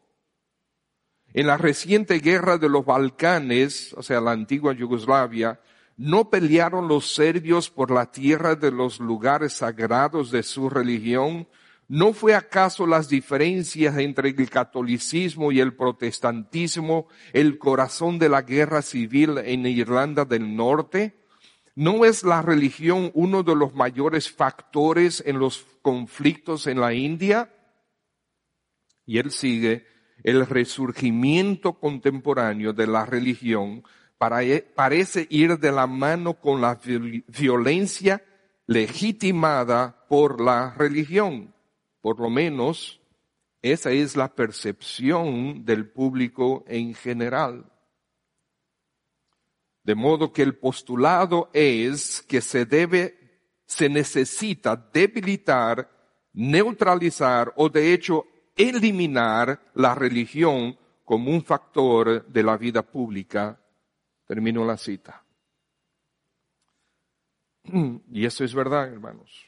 En 1.35 1.47
la 1.47 1.59
reciente 1.59 2.21
guerra 2.21 2.57
de 2.57 2.71
los 2.71 2.87
Balcanes, 2.87 3.93
o 3.93 4.03
sea, 4.03 4.23
la 4.23 4.31
antigua 4.31 4.73
Yugoslavia, 4.73 5.61
¿no 5.99 6.31
pelearon 6.31 6.89
los 6.89 7.15
serbios 7.15 7.69
por 7.69 7.91
la 7.91 8.11
tierra 8.11 8.55
de 8.55 8.71
los 8.71 9.01
lugares 9.01 9.53
sagrados 9.53 10.31
de 10.31 10.45
su 10.45 10.71
religión? 10.71 11.47
¿No 11.91 12.13
fue 12.13 12.35
acaso 12.35 12.87
las 12.87 13.09
diferencias 13.09 13.97
entre 13.97 14.29
el 14.29 14.51
catolicismo 14.51 15.53
y 15.53 15.61
el 15.61 15.75
protestantismo 15.75 17.09
el 17.33 17.59
corazón 17.59 18.19
de 18.19 18.29
la 18.29 18.43
guerra 18.43 18.83
civil 18.83 19.39
en 19.39 19.65
Irlanda 19.65 20.27
del 20.27 20.55
Norte? 20.55 21.25
¿No 21.75 22.05
es 22.05 22.25
la 22.25 22.43
religión 22.43 23.11
uno 23.15 23.43
de 23.43 23.57
los 23.57 23.75
mayores 23.75 24.31
factores 24.31 25.23
en 25.25 25.39
los 25.39 25.65
conflictos 25.81 26.67
en 26.67 26.79
la 26.79 26.93
India? 26.93 27.55
Y 29.07 29.17
él 29.17 29.31
sigue, 29.31 29.87
el 30.25 30.47
resurgimiento 30.47 31.79
contemporáneo 31.79 32.75
de 32.75 32.87
la 32.87 33.07
religión 33.07 33.83
parece 34.19 35.27
ir 35.31 35.59
de 35.59 35.73
la 35.73 35.87
mano 35.87 36.35
con 36.35 36.61
la 36.61 36.79
violencia 37.29 38.23
legitimada 38.67 40.05
por 40.07 40.43
la 40.43 40.75
religión. 40.75 41.55
Por 42.01 42.21
lo 42.21 42.31
menos 42.31 43.01
esa 43.63 43.91
es 43.91 44.17
la 44.17 44.35
percepción 44.35 45.65
del 45.65 45.91
público 45.91 46.65
en 46.69 46.95
general. 46.95 47.71
De 49.83 49.95
modo 49.95 50.33
que 50.33 50.43
el 50.43 50.57
postulado 50.57 51.51
es 51.53 52.23
que 52.23 52.41
se 52.41 52.67
debe, 52.67 53.41
se 53.67 53.89
necesita 53.89 54.77
debilitar, 54.77 55.91
neutralizar 56.35 57.53
o 57.57 57.69
de 57.69 57.93
hecho 57.93 58.27
eliminar 58.57 59.61
la 59.75 59.95
religión 59.95 60.79
como 61.05 61.31
un 61.31 61.43
factor 61.43 62.27
de 62.27 62.43
la 62.43 62.57
vida 62.57 62.83
pública. 62.83 63.59
Termino 64.27 64.65
la 64.65 64.77
cita. 64.77 65.25
Y 68.13 68.25
eso 68.25 68.45
es 68.45 68.55
verdad, 68.55 68.93
hermanos. 68.93 69.48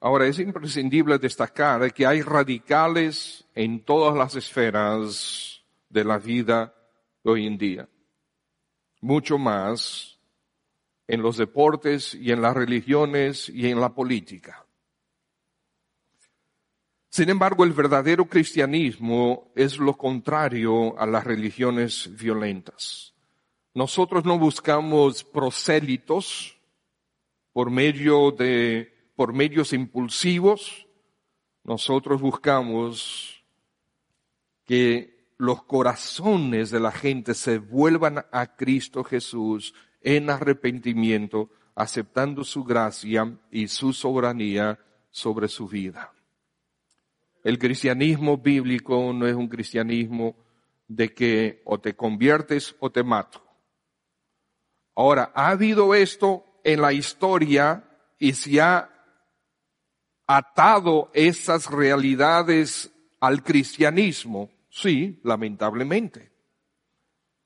Ahora, 0.00 0.26
es 0.26 0.38
imprescindible 0.38 1.18
destacar 1.18 1.92
que 1.92 2.06
hay 2.06 2.22
radicales 2.22 3.44
en 3.54 3.80
todas 3.80 4.16
las 4.16 4.36
esferas 4.36 5.60
de 5.88 6.04
la 6.04 6.18
vida 6.18 6.72
hoy 7.24 7.46
en 7.46 7.58
día. 7.58 7.88
Mucho 9.00 9.38
más 9.38 10.18
en 11.08 11.22
los 11.22 11.36
deportes 11.36 12.14
y 12.14 12.30
en 12.30 12.42
las 12.42 12.54
religiones 12.54 13.48
y 13.48 13.68
en 13.68 13.80
la 13.80 13.92
política. 13.92 14.64
Sin 17.10 17.30
embargo, 17.30 17.64
el 17.64 17.72
verdadero 17.72 18.26
cristianismo 18.26 19.50
es 19.56 19.78
lo 19.78 19.94
contrario 19.94 20.96
a 21.00 21.06
las 21.06 21.24
religiones 21.24 22.08
violentas. 22.16 23.14
Nosotros 23.74 24.24
no 24.24 24.38
buscamos 24.38 25.24
prosélitos 25.24 26.56
por 27.52 27.70
medio 27.70 28.30
de 28.30 28.97
por 29.18 29.32
medios 29.32 29.72
impulsivos, 29.72 30.86
nosotros 31.64 32.20
buscamos 32.20 33.44
que 34.64 35.32
los 35.38 35.64
corazones 35.64 36.70
de 36.70 36.78
la 36.78 36.92
gente 36.92 37.34
se 37.34 37.58
vuelvan 37.58 38.24
a 38.30 38.54
Cristo 38.54 39.02
Jesús 39.02 39.74
en 40.02 40.30
arrepentimiento, 40.30 41.50
aceptando 41.74 42.44
su 42.44 42.62
gracia 42.62 43.36
y 43.50 43.66
su 43.66 43.92
soberanía 43.92 44.78
sobre 45.10 45.48
su 45.48 45.66
vida. 45.66 46.12
El 47.42 47.58
cristianismo 47.58 48.38
bíblico 48.38 49.12
no 49.12 49.26
es 49.26 49.34
un 49.34 49.48
cristianismo 49.48 50.36
de 50.86 51.12
que 51.12 51.60
o 51.64 51.80
te 51.80 51.96
conviertes 51.96 52.76
o 52.78 52.88
te 52.88 53.02
mato. 53.02 53.42
Ahora, 54.94 55.32
ha 55.34 55.48
habido 55.48 55.92
esto 55.92 56.60
en 56.62 56.82
la 56.82 56.92
historia 56.92 57.82
y 58.16 58.34
se 58.34 58.60
ha 58.60 58.94
atado 60.28 61.10
esas 61.14 61.68
realidades 61.68 62.92
al 63.18 63.42
cristianismo? 63.42 64.50
Sí, 64.68 65.18
lamentablemente. 65.24 66.30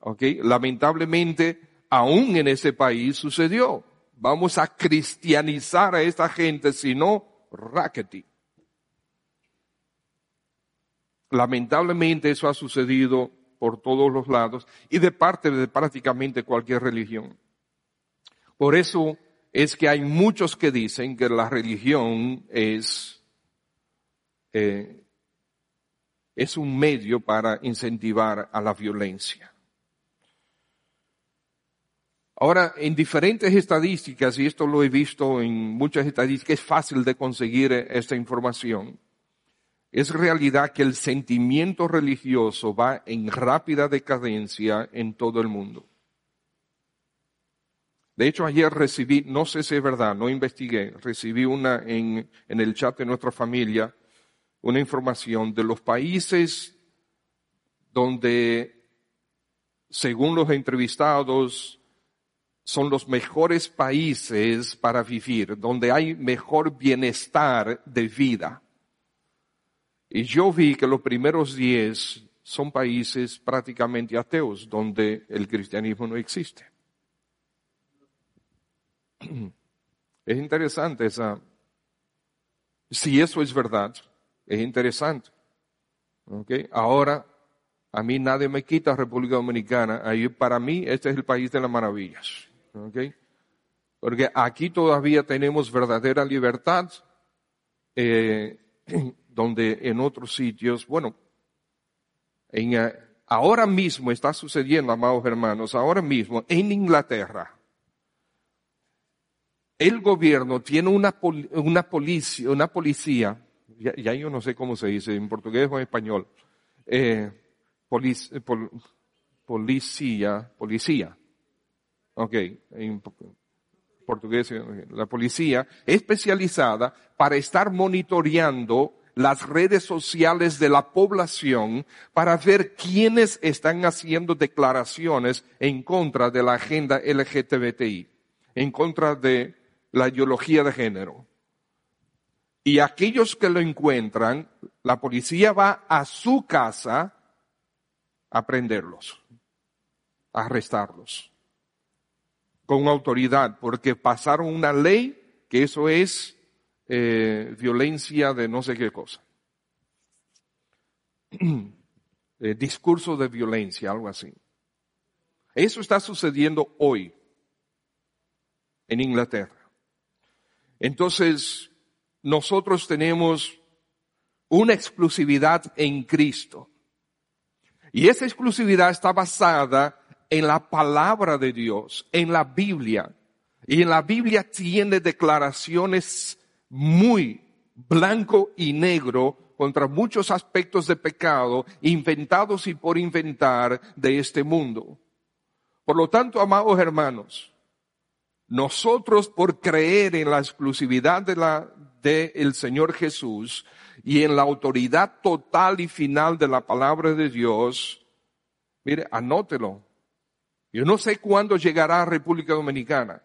¿Ok? 0.00 0.22
Lamentablemente, 0.42 1.86
aún 1.88 2.36
en 2.36 2.48
ese 2.48 2.72
país 2.74 3.16
sucedió. 3.16 3.84
Vamos 4.16 4.58
a 4.58 4.66
cristianizar 4.66 5.94
a 5.94 6.02
esta 6.02 6.28
gente, 6.28 6.72
si 6.72 6.94
no, 6.94 7.46
rackety. 7.52 8.24
Lamentablemente 11.30 12.30
eso 12.30 12.48
ha 12.48 12.54
sucedido 12.54 13.30
por 13.58 13.80
todos 13.80 14.12
los 14.12 14.28
lados 14.28 14.66
y 14.90 14.98
de 14.98 15.12
parte 15.12 15.50
de 15.50 15.68
prácticamente 15.68 16.42
cualquier 16.42 16.82
religión. 16.82 17.38
Por 18.58 18.74
eso 18.74 19.16
es 19.52 19.76
que 19.76 19.88
hay 19.88 20.00
muchos 20.00 20.56
que 20.56 20.70
dicen 20.70 21.16
que 21.16 21.28
la 21.28 21.48
religión 21.50 22.46
es, 22.48 23.22
eh, 24.52 25.04
es 26.34 26.56
un 26.56 26.78
medio 26.78 27.20
para 27.20 27.58
incentivar 27.62 28.48
a 28.50 28.60
la 28.62 28.72
violencia. 28.72 29.52
Ahora, 32.36 32.72
en 32.76 32.96
diferentes 32.96 33.54
estadísticas, 33.54 34.38
y 34.38 34.46
esto 34.46 34.66
lo 34.66 34.82
he 34.82 34.88
visto 34.88 35.40
en 35.40 35.52
muchas 35.52 36.06
estadísticas, 36.06 36.54
es 36.54 36.60
fácil 36.60 37.04
de 37.04 37.14
conseguir 37.14 37.72
esta 37.72 38.16
información. 38.16 38.98
Es 39.92 40.10
realidad 40.10 40.72
que 40.72 40.82
el 40.82 40.94
sentimiento 40.94 41.86
religioso 41.86 42.74
va 42.74 43.02
en 43.04 43.30
rápida 43.30 43.86
decadencia 43.86 44.88
en 44.92 45.14
todo 45.14 45.40
el 45.42 45.48
mundo. 45.48 45.86
De 48.22 48.28
hecho, 48.28 48.46
ayer 48.46 48.72
recibí, 48.72 49.24
no 49.26 49.44
sé 49.44 49.64
si 49.64 49.74
es 49.74 49.82
verdad, 49.82 50.14
no 50.14 50.28
investigué, 50.28 50.92
recibí 51.00 51.44
una 51.44 51.82
en, 51.84 52.30
en 52.46 52.60
el 52.60 52.72
chat 52.72 52.96
de 52.96 53.04
nuestra 53.04 53.32
familia, 53.32 53.92
una 54.60 54.78
información 54.78 55.52
de 55.52 55.64
los 55.64 55.80
países 55.80 56.78
donde, 57.90 58.86
según 59.90 60.36
los 60.36 60.48
entrevistados, 60.50 61.80
son 62.62 62.90
los 62.90 63.08
mejores 63.08 63.68
países 63.68 64.76
para 64.76 65.02
vivir, 65.02 65.58
donde 65.58 65.90
hay 65.90 66.14
mejor 66.14 66.78
bienestar 66.78 67.82
de 67.84 68.06
vida. 68.06 68.62
Y 70.08 70.22
yo 70.22 70.52
vi 70.52 70.76
que 70.76 70.86
los 70.86 71.00
primeros 71.00 71.56
diez 71.56 72.22
son 72.44 72.70
países 72.70 73.40
prácticamente 73.40 74.16
ateos, 74.16 74.68
donde 74.68 75.26
el 75.28 75.48
cristianismo 75.48 76.06
no 76.06 76.14
existe. 76.14 76.71
Es 80.24 80.38
interesante 80.38 81.06
esa, 81.06 81.40
si 82.92 83.20
eso 83.20 83.42
es 83.42 83.52
verdad, 83.52 83.94
es 84.46 84.60
interesante. 84.60 85.30
Okay. 86.24 86.68
Ahora, 86.70 87.26
a 87.90 88.02
mí 88.02 88.18
nadie 88.18 88.48
me 88.48 88.62
quita 88.62 88.94
República 88.94 89.36
Dominicana. 89.36 90.02
Ahí, 90.04 90.28
para 90.28 90.60
mí, 90.60 90.84
este 90.86 91.10
es 91.10 91.16
el 91.16 91.24
país 91.24 91.50
de 91.50 91.60
las 91.60 91.70
maravillas. 91.70 92.48
Okay. 92.74 93.14
Porque 93.98 94.30
aquí 94.34 94.70
todavía 94.70 95.22
tenemos 95.22 95.72
verdadera 95.72 96.24
libertad, 96.24 96.90
eh, 97.96 98.58
donde 99.28 99.78
en 99.82 100.00
otros 100.00 100.34
sitios, 100.34 100.86
bueno, 100.86 101.14
en, 102.50 102.74
eh, 102.74 102.92
ahora 103.26 103.66
mismo 103.66 104.12
está 104.12 104.32
sucediendo, 104.32 104.92
amados 104.92 105.24
hermanos, 105.24 105.74
ahora 105.74 106.02
mismo 106.02 106.44
en 106.48 106.72
Inglaterra, 106.72 107.54
el 109.86 110.00
gobierno 110.00 110.60
tiene 110.60 110.88
una, 110.88 111.14
una 111.52 111.82
policía, 111.82 112.50
una 112.50 112.66
policía 112.68 113.38
ya, 113.96 114.14
yo 114.14 114.30
no 114.30 114.40
sé 114.40 114.54
cómo 114.54 114.76
se 114.76 114.88
dice 114.88 115.14
en 115.14 115.28
portugués 115.28 115.68
o 115.70 115.76
en 115.76 115.82
español, 115.82 116.26
eh, 116.86 117.30
eh 117.90 118.40
policía, 119.44 120.50
policía, 120.56 121.16
ok, 122.14 122.34
en 122.70 123.02
portugués, 124.06 124.52
eh, 124.52 124.86
la 124.90 125.06
policía 125.06 125.66
especializada 125.84 126.94
para 127.16 127.36
estar 127.36 127.70
monitoreando 127.70 128.94
las 129.14 129.46
redes 129.46 129.84
sociales 129.84 130.58
de 130.58 130.70
la 130.70 130.92
población 130.92 131.84
para 132.14 132.36
ver 132.38 132.74
quiénes 132.74 133.38
están 133.42 133.84
haciendo 133.84 134.34
declaraciones 134.34 135.44
en 135.58 135.82
contra 135.82 136.30
de 136.30 136.42
la 136.42 136.54
agenda 136.54 136.98
LGTBTI, 137.04 138.08
en 138.54 138.70
contra 138.70 139.14
de 139.14 139.61
la 139.92 140.08
ideología 140.08 140.64
de 140.64 140.72
género. 140.72 141.26
Y 142.64 142.78
aquellos 142.78 143.36
que 143.36 143.48
lo 143.48 143.60
encuentran, 143.60 144.50
la 144.82 145.00
policía 145.00 145.52
va 145.52 145.84
a 145.88 146.04
su 146.04 146.46
casa 146.46 147.14
a 148.30 148.46
prenderlos, 148.46 149.20
a 150.32 150.46
arrestarlos 150.46 151.32
con 152.66 152.88
autoridad, 152.88 153.58
porque 153.58 153.96
pasaron 153.96 154.46
una 154.46 154.72
ley 154.72 155.44
que 155.48 155.64
eso 155.64 155.88
es 155.90 156.38
eh, 156.88 157.54
violencia 157.58 158.32
de 158.32 158.48
no 158.48 158.62
sé 158.62 158.76
qué 158.76 158.90
cosa. 158.90 159.22
Eh, 162.44 162.56
discurso 162.56 163.16
de 163.16 163.28
violencia, 163.28 163.92
algo 163.92 164.08
así. 164.08 164.34
Eso 165.54 165.80
está 165.80 166.00
sucediendo 166.00 166.74
hoy 166.80 167.14
en 168.88 169.00
Inglaterra. 169.00 169.61
Entonces, 170.82 171.70
nosotros 172.24 172.88
tenemos 172.88 173.56
una 174.48 174.74
exclusividad 174.74 175.72
en 175.76 176.02
Cristo. 176.02 176.68
Y 177.92 178.08
esa 178.08 178.24
exclusividad 178.24 178.90
está 178.90 179.12
basada 179.12 179.96
en 180.28 180.44
la 180.48 180.68
palabra 180.68 181.38
de 181.38 181.52
Dios, 181.52 182.08
en 182.10 182.32
la 182.32 182.42
Biblia. 182.42 183.14
Y 183.64 183.82
en 183.82 183.90
la 183.90 184.02
Biblia 184.02 184.42
tiene 184.42 184.98
declaraciones 184.98 186.36
muy 186.68 187.40
blanco 187.76 188.50
y 188.56 188.72
negro 188.72 189.54
contra 189.56 189.86
muchos 189.86 190.32
aspectos 190.32 190.88
de 190.88 190.96
pecado 190.96 191.64
inventados 191.80 192.66
y 192.66 192.74
por 192.74 192.98
inventar 192.98 193.80
de 193.94 194.18
este 194.18 194.42
mundo. 194.42 194.98
Por 195.84 195.96
lo 195.96 196.10
tanto, 196.10 196.40
amados 196.40 196.76
hermanos, 196.80 197.51
nosotros 198.52 199.30
por 199.30 199.60
creer 199.60 200.14
en 200.14 200.30
la 200.30 200.38
exclusividad 200.38 201.22
de 201.22 201.36
la 201.36 201.72
del 202.02 202.52
Señor 202.52 202.92
Jesús 202.92 203.64
y 204.04 204.24
en 204.24 204.36
la 204.36 204.42
autoridad 204.42 205.20
total 205.22 205.80
y 205.80 205.88
final 205.88 206.36
de 206.36 206.48
la 206.48 206.60
palabra 206.66 207.14
de 207.14 207.30
Dios, 207.30 208.04
mire, 208.84 209.06
anótelo. 209.10 209.82
Yo 210.70 210.84
no 210.84 210.98
sé 210.98 211.16
cuándo 211.16 211.56
llegará 211.56 212.02
a 212.02 212.04
República 212.04 212.52
Dominicana, 212.52 213.22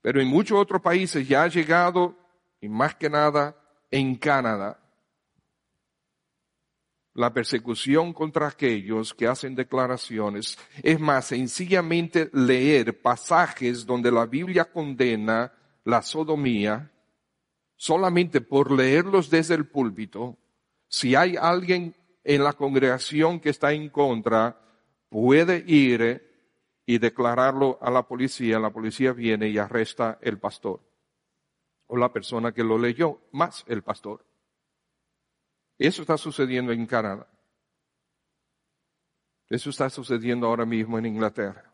pero 0.00 0.22
en 0.22 0.28
muchos 0.28 0.58
otros 0.58 0.80
países 0.80 1.28
ya 1.28 1.42
ha 1.42 1.48
llegado, 1.48 2.16
y 2.62 2.70
más 2.70 2.94
que 2.94 3.10
nada 3.10 3.54
en 3.90 4.16
Canadá, 4.16 4.80
la 7.14 7.32
persecución 7.32 8.12
contra 8.12 8.48
aquellos 8.48 9.14
que 9.14 9.26
hacen 9.26 9.54
declaraciones. 9.54 10.58
Es 10.82 10.98
más, 11.00 11.26
sencillamente 11.26 12.28
leer 12.32 13.00
pasajes 13.00 13.86
donde 13.86 14.10
la 14.10 14.26
Biblia 14.26 14.64
condena 14.64 15.52
la 15.84 16.02
sodomía, 16.02 16.90
solamente 17.76 18.40
por 18.40 18.72
leerlos 18.72 19.30
desde 19.30 19.54
el 19.54 19.66
púlpito, 19.66 20.36
si 20.88 21.14
hay 21.14 21.36
alguien 21.36 21.94
en 22.24 22.42
la 22.42 22.52
congregación 22.52 23.40
que 23.40 23.50
está 23.50 23.72
en 23.72 23.90
contra, 23.90 24.60
puede 25.08 25.62
ir 25.66 26.30
y 26.86 26.98
declararlo 26.98 27.78
a 27.80 27.90
la 27.90 28.06
policía, 28.06 28.58
la 28.58 28.70
policía 28.70 29.12
viene 29.12 29.48
y 29.48 29.58
arresta 29.58 30.18
el 30.20 30.38
pastor 30.38 30.80
o 31.86 31.96
la 31.96 32.12
persona 32.12 32.52
que 32.52 32.64
lo 32.64 32.78
leyó, 32.78 33.20
más 33.32 33.64
el 33.68 33.82
pastor. 33.82 34.24
Eso 35.78 36.02
está 36.02 36.16
sucediendo 36.16 36.72
en 36.72 36.86
Canadá. 36.86 37.26
Eso 39.48 39.70
está 39.70 39.90
sucediendo 39.90 40.46
ahora 40.46 40.64
mismo 40.64 40.98
en 40.98 41.06
Inglaterra. 41.06 41.70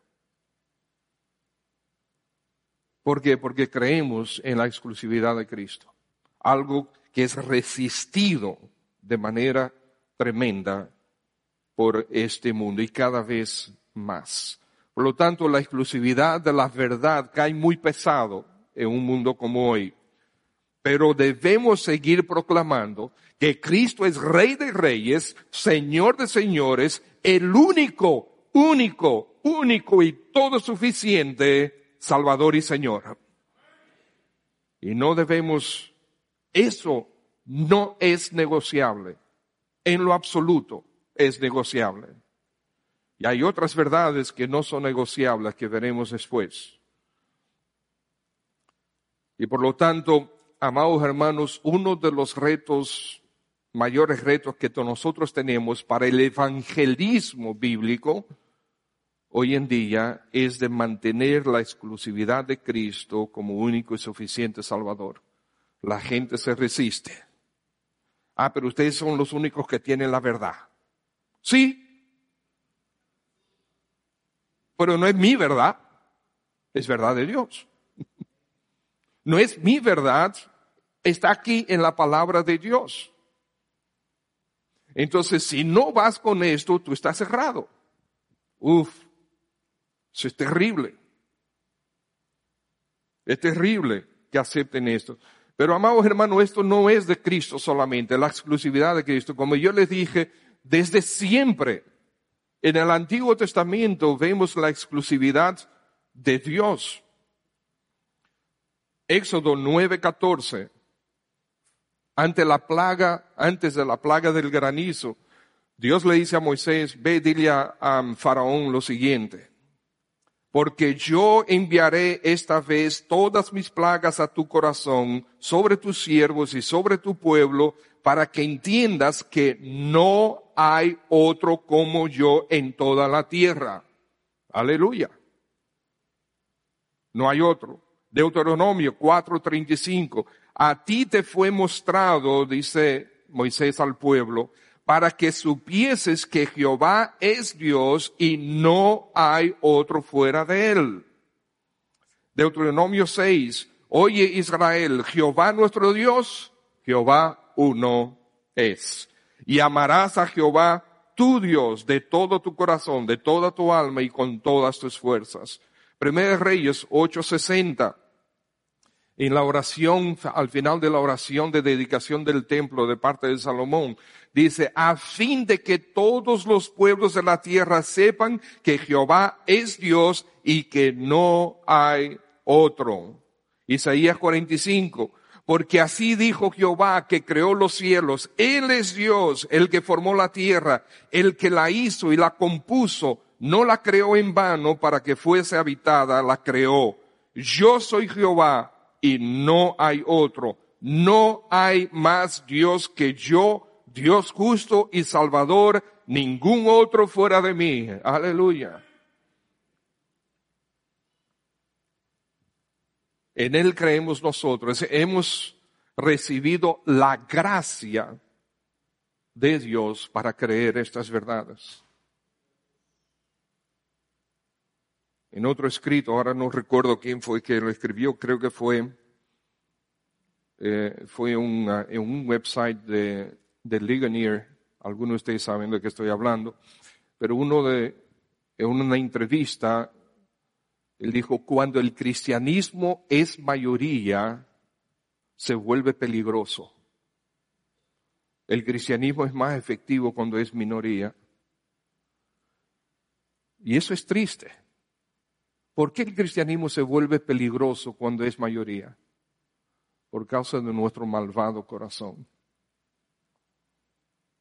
¿Por 3.02 3.22
qué? 3.22 3.36
Porque 3.36 3.70
creemos 3.70 4.40
en 4.44 4.58
la 4.58 4.66
exclusividad 4.66 5.36
de 5.36 5.46
Cristo. 5.46 5.92
Algo 6.40 6.92
que 7.12 7.24
es 7.24 7.34
resistido 7.34 8.58
de 9.00 9.16
manera 9.16 9.72
tremenda 10.16 10.90
por 11.74 12.06
este 12.10 12.52
mundo 12.52 12.82
y 12.82 12.88
cada 12.88 13.22
vez 13.22 13.72
más. 13.94 14.60
Por 14.92 15.04
lo 15.04 15.14
tanto, 15.14 15.48
la 15.48 15.60
exclusividad 15.60 16.40
de 16.40 16.52
la 16.52 16.68
verdad 16.68 17.30
cae 17.32 17.54
muy 17.54 17.76
pesado 17.76 18.44
en 18.74 18.88
un 18.88 19.04
mundo 19.04 19.34
como 19.34 19.70
hoy. 19.70 19.94
Pero 20.82 21.12
debemos 21.14 21.82
seguir 21.82 22.26
proclamando 22.26 23.12
que 23.38 23.60
Cristo 23.60 24.06
es 24.06 24.16
Rey 24.16 24.54
de 24.56 24.72
Reyes, 24.72 25.36
Señor 25.50 26.16
de 26.16 26.26
Señores, 26.26 27.02
el 27.22 27.54
único, 27.54 28.48
único, 28.52 29.40
único 29.42 30.02
y 30.02 30.12
todo 30.12 30.58
suficiente 30.60 31.96
Salvador 31.98 32.56
y 32.56 32.62
Señor. 32.62 33.18
Y 34.80 34.94
no 34.94 35.14
debemos, 35.14 35.92
eso 36.52 37.08
no 37.44 37.96
es 38.00 38.32
negociable. 38.32 39.18
En 39.84 40.04
lo 40.04 40.14
absoluto 40.14 40.84
es 41.14 41.40
negociable. 41.40 42.08
Y 43.18 43.26
hay 43.26 43.42
otras 43.42 43.74
verdades 43.74 44.32
que 44.32 44.48
no 44.48 44.62
son 44.62 44.84
negociables 44.84 45.54
que 45.54 45.68
veremos 45.68 46.10
después. 46.10 46.80
Y 49.36 49.46
por 49.46 49.60
lo 49.60 49.76
tanto, 49.76 50.39
amados 50.60 51.02
hermanos, 51.02 51.60
uno 51.64 51.96
de 51.96 52.12
los 52.12 52.36
retos, 52.36 53.22
mayores 53.72 54.22
retos 54.22 54.56
que 54.56 54.70
nosotros 54.76 55.32
tenemos 55.32 55.82
para 55.82 56.06
el 56.06 56.20
evangelismo 56.20 57.54
bíblico 57.54 58.26
hoy 59.30 59.54
en 59.54 59.66
día 59.66 60.26
es 60.32 60.58
de 60.58 60.68
mantener 60.68 61.46
la 61.46 61.60
exclusividad 61.60 62.44
de 62.44 62.58
Cristo 62.58 63.28
como 63.28 63.54
único 63.54 63.94
y 63.94 63.98
suficiente 63.98 64.62
Salvador. 64.62 65.22
La 65.82 65.98
gente 65.98 66.36
se 66.36 66.54
resiste. 66.54 67.24
Ah, 68.36 68.52
pero 68.52 68.68
ustedes 68.68 68.96
son 68.96 69.16
los 69.16 69.32
únicos 69.32 69.66
que 69.66 69.80
tienen 69.80 70.10
la 70.10 70.20
verdad. 70.20 70.56
Sí, 71.40 71.86
pero 74.76 74.98
no 74.98 75.06
es 75.06 75.14
mi 75.14 75.36
verdad, 75.36 75.78
es 76.74 76.86
verdad 76.86 77.16
de 77.16 77.26
Dios. 77.26 77.66
No 79.22 79.38
es 79.38 79.58
mi 79.58 79.80
verdad, 79.80 80.34
está 81.02 81.30
aquí 81.30 81.64
en 81.68 81.82
la 81.82 81.94
palabra 81.94 82.42
de 82.42 82.58
Dios. 82.58 83.12
Entonces, 84.94 85.44
si 85.44 85.64
no 85.64 85.92
vas 85.92 86.18
con 86.18 86.42
esto, 86.42 86.78
tú 86.80 86.92
estás 86.92 87.16
cerrado. 87.16 87.68
Uf, 88.58 89.04
eso 90.12 90.28
es 90.28 90.36
terrible. 90.36 90.96
Es 93.24 93.38
terrible 93.38 94.06
que 94.30 94.38
acepten 94.38 94.88
esto. 94.88 95.18
Pero 95.56 95.74
amados 95.74 96.04
hermanos, 96.06 96.42
esto 96.42 96.62
no 96.62 96.88
es 96.90 97.06
de 97.06 97.20
Cristo 97.20 97.58
solamente, 97.58 98.16
la 98.16 98.26
exclusividad 98.26 98.96
de 98.96 99.04
Cristo. 99.04 99.36
Como 99.36 99.56
yo 99.56 99.72
les 99.72 99.88
dije, 99.88 100.32
desde 100.62 101.02
siempre, 101.02 101.84
en 102.62 102.76
el 102.76 102.90
Antiguo 102.90 103.36
Testamento 103.36 104.16
vemos 104.16 104.56
la 104.56 104.68
exclusividad 104.68 105.68
de 106.12 106.38
Dios. 106.38 107.02
Éxodo 109.06 109.54
9:14 109.54 110.70
ante 112.20 112.44
la 112.44 112.66
plaga, 112.66 113.32
antes 113.34 113.74
de 113.74 113.84
la 113.86 113.96
plaga 113.96 114.30
del 114.30 114.50
granizo, 114.50 115.16
Dios 115.78 116.04
le 116.04 116.16
dice 116.16 116.36
a 116.36 116.40
Moisés, 116.40 117.00
ve, 117.00 117.18
dile 117.18 117.48
a, 117.48 118.14
Faraón 118.14 118.70
lo 118.70 118.82
siguiente, 118.82 119.48
porque 120.50 120.94
yo 120.94 121.46
enviaré 121.48 122.20
esta 122.22 122.60
vez 122.60 123.08
todas 123.08 123.54
mis 123.54 123.70
plagas 123.70 124.20
a 124.20 124.28
tu 124.28 124.46
corazón, 124.46 125.26
sobre 125.38 125.78
tus 125.78 126.04
siervos 126.04 126.52
y 126.52 126.60
sobre 126.60 126.98
tu 126.98 127.14
pueblo, 127.14 127.74
para 128.02 128.30
que 128.30 128.42
entiendas 128.42 129.24
que 129.24 129.58
no 129.62 130.42
hay 130.54 130.98
otro 131.08 131.56
como 131.56 132.06
yo 132.06 132.46
en 132.50 132.74
toda 132.74 133.08
la 133.08 133.26
tierra. 133.30 133.82
Aleluya. 134.52 135.08
No 137.14 137.30
hay 137.30 137.40
otro. 137.40 137.80
Deuteronomio 138.10 138.98
4:35. 138.98 140.26
A 140.54 140.84
ti 140.84 141.06
te 141.06 141.22
fue 141.22 141.50
mostrado, 141.50 142.44
dice 142.44 143.08
Moisés 143.28 143.80
al 143.80 143.96
pueblo, 143.96 144.52
para 144.84 145.10
que 145.10 145.30
supieses 145.30 146.26
que 146.26 146.46
Jehová 146.46 147.16
es 147.20 147.56
Dios 147.56 148.12
y 148.18 148.36
no 148.36 149.10
hay 149.14 149.54
otro 149.60 150.02
fuera 150.02 150.44
de 150.44 150.72
él. 150.72 151.06
Deuteronomio 152.34 153.06
6, 153.06 153.68
oye 153.88 154.24
Israel, 154.24 155.04
Jehová 155.04 155.52
nuestro 155.52 155.92
Dios, 155.92 156.52
Jehová 156.84 157.52
uno 157.56 158.18
es. 158.54 159.08
Y 159.46 159.60
amarás 159.60 160.18
a 160.18 160.26
Jehová 160.26 160.84
tu 161.14 161.40
Dios 161.40 161.86
de 161.86 162.00
todo 162.00 162.40
tu 162.40 162.54
corazón, 162.56 163.06
de 163.06 163.16
toda 163.16 163.50
tu 163.50 163.72
alma 163.72 164.02
y 164.02 164.08
con 164.08 164.40
todas 164.40 164.78
tus 164.78 164.98
fuerzas. 164.98 165.60
Primera 165.98 166.36
Reyes 166.36 166.86
8:60 166.88 167.94
en 169.20 169.34
la 169.34 169.42
oración, 169.42 170.16
al 170.34 170.48
final 170.48 170.80
de 170.80 170.88
la 170.88 170.98
oración 170.98 171.52
de 171.52 171.60
dedicación 171.60 172.24
del 172.24 172.46
templo 172.46 172.86
de 172.86 172.96
parte 172.96 173.26
de 173.26 173.36
Salomón, 173.36 173.98
dice, 174.32 174.72
a 174.74 174.96
fin 174.96 175.44
de 175.44 175.60
que 175.60 175.78
todos 175.78 176.46
los 176.46 176.70
pueblos 176.70 177.12
de 177.12 177.22
la 177.22 177.42
tierra 177.42 177.82
sepan 177.82 178.40
que 178.62 178.78
Jehová 178.78 179.42
es 179.46 179.78
Dios 179.78 180.24
y 180.42 180.64
que 180.64 180.94
no 180.94 181.58
hay 181.66 182.18
otro. 182.44 183.20
Isaías 183.66 184.16
45, 184.16 185.12
Porque 185.44 185.82
así 185.82 186.14
dijo 186.14 186.50
Jehová 186.50 187.06
que 187.06 187.22
creó 187.22 187.52
los 187.52 187.74
cielos. 187.74 188.30
Él 188.38 188.70
es 188.70 188.94
Dios, 188.94 189.46
el 189.50 189.68
que 189.68 189.82
formó 189.82 190.14
la 190.14 190.32
tierra, 190.32 190.86
el 191.10 191.36
que 191.36 191.50
la 191.50 191.70
hizo 191.70 192.10
y 192.14 192.16
la 192.16 192.30
compuso. 192.30 193.20
No 193.38 193.66
la 193.66 193.82
creó 193.82 194.16
en 194.16 194.32
vano 194.32 194.80
para 194.80 195.02
que 195.02 195.14
fuese 195.14 195.58
habitada, 195.58 196.22
la 196.22 196.42
creó. 196.42 196.96
Yo 197.34 197.80
soy 197.80 198.08
Jehová 198.08 198.79
y 199.00 199.18
no 199.18 199.74
hay 199.78 200.02
otro. 200.06 200.58
No 200.80 201.46
hay 201.50 201.88
más 201.92 202.44
Dios 202.46 202.88
que 202.88 203.14
yo, 203.14 203.84
Dios 203.86 204.32
justo 204.32 204.88
y 204.92 205.04
salvador, 205.04 205.84
ningún 206.06 206.64
otro 206.68 207.06
fuera 207.06 207.40
de 207.42 207.54
mí. 207.54 207.88
Aleluya. 208.02 208.84
En 213.34 213.54
Él 213.54 213.74
creemos 213.74 214.22
nosotros. 214.22 214.84
Hemos 214.90 215.56
recibido 215.96 216.82
la 216.86 217.16
gracia 217.16 218.18
de 219.34 219.58
Dios 219.58 220.08
para 220.08 220.32
creer 220.34 220.78
estas 220.78 221.10
verdades. 221.10 221.84
En 225.32 225.46
otro 225.46 225.68
escrito, 225.68 226.12
ahora 226.12 226.34
no 226.34 226.50
recuerdo 226.50 226.98
quién 226.98 227.22
fue 227.22 227.42
que 227.42 227.60
lo 227.60 227.70
escribió, 227.70 228.18
creo 228.18 228.38
que 228.38 228.50
fue, 228.50 228.88
eh, 230.58 231.04
fue 231.06 231.32
en 231.32 232.00
un 232.00 232.28
website 232.28 232.78
de, 232.82 233.38
de 233.62 233.80
Ligonier, 233.80 234.48
algunos 234.80 235.10
de 235.10 235.16
ustedes 235.16 235.42
saben 235.42 235.70
de 235.70 235.80
qué 235.80 235.88
estoy 235.88 236.08
hablando, 236.08 236.56
pero 237.18 237.36
uno 237.36 237.62
de, 237.62 237.94
en 238.58 238.66
una 238.66 238.96
entrevista 238.96 239.92
él 241.00 241.12
dijo, 241.12 241.46
cuando 241.46 241.80
el 241.80 241.94
cristianismo 241.94 243.06
es 243.08 243.38
mayoría, 243.38 244.46
se 245.34 245.54
vuelve 245.54 245.94
peligroso. 245.94 246.74
El 248.46 248.62
cristianismo 248.64 249.24
es 249.24 249.32
más 249.32 249.56
efectivo 249.56 250.12
cuando 250.12 250.36
es 250.36 250.52
minoría. 250.52 251.16
Y 253.60 253.78
eso 253.78 253.94
es 253.94 254.04
triste. 254.04 254.52
¿Por 255.74 255.92
qué 255.92 256.02
el 256.02 256.14
cristianismo 256.14 256.68
se 256.68 256.82
vuelve 256.82 257.20
peligroso 257.20 257.92
cuando 257.92 258.24
es 258.24 258.38
mayoría? 258.38 258.96
Por 260.10 260.26
causa 260.26 260.60
de 260.60 260.72
nuestro 260.72 261.06
malvado 261.06 261.66
corazón. 261.66 262.26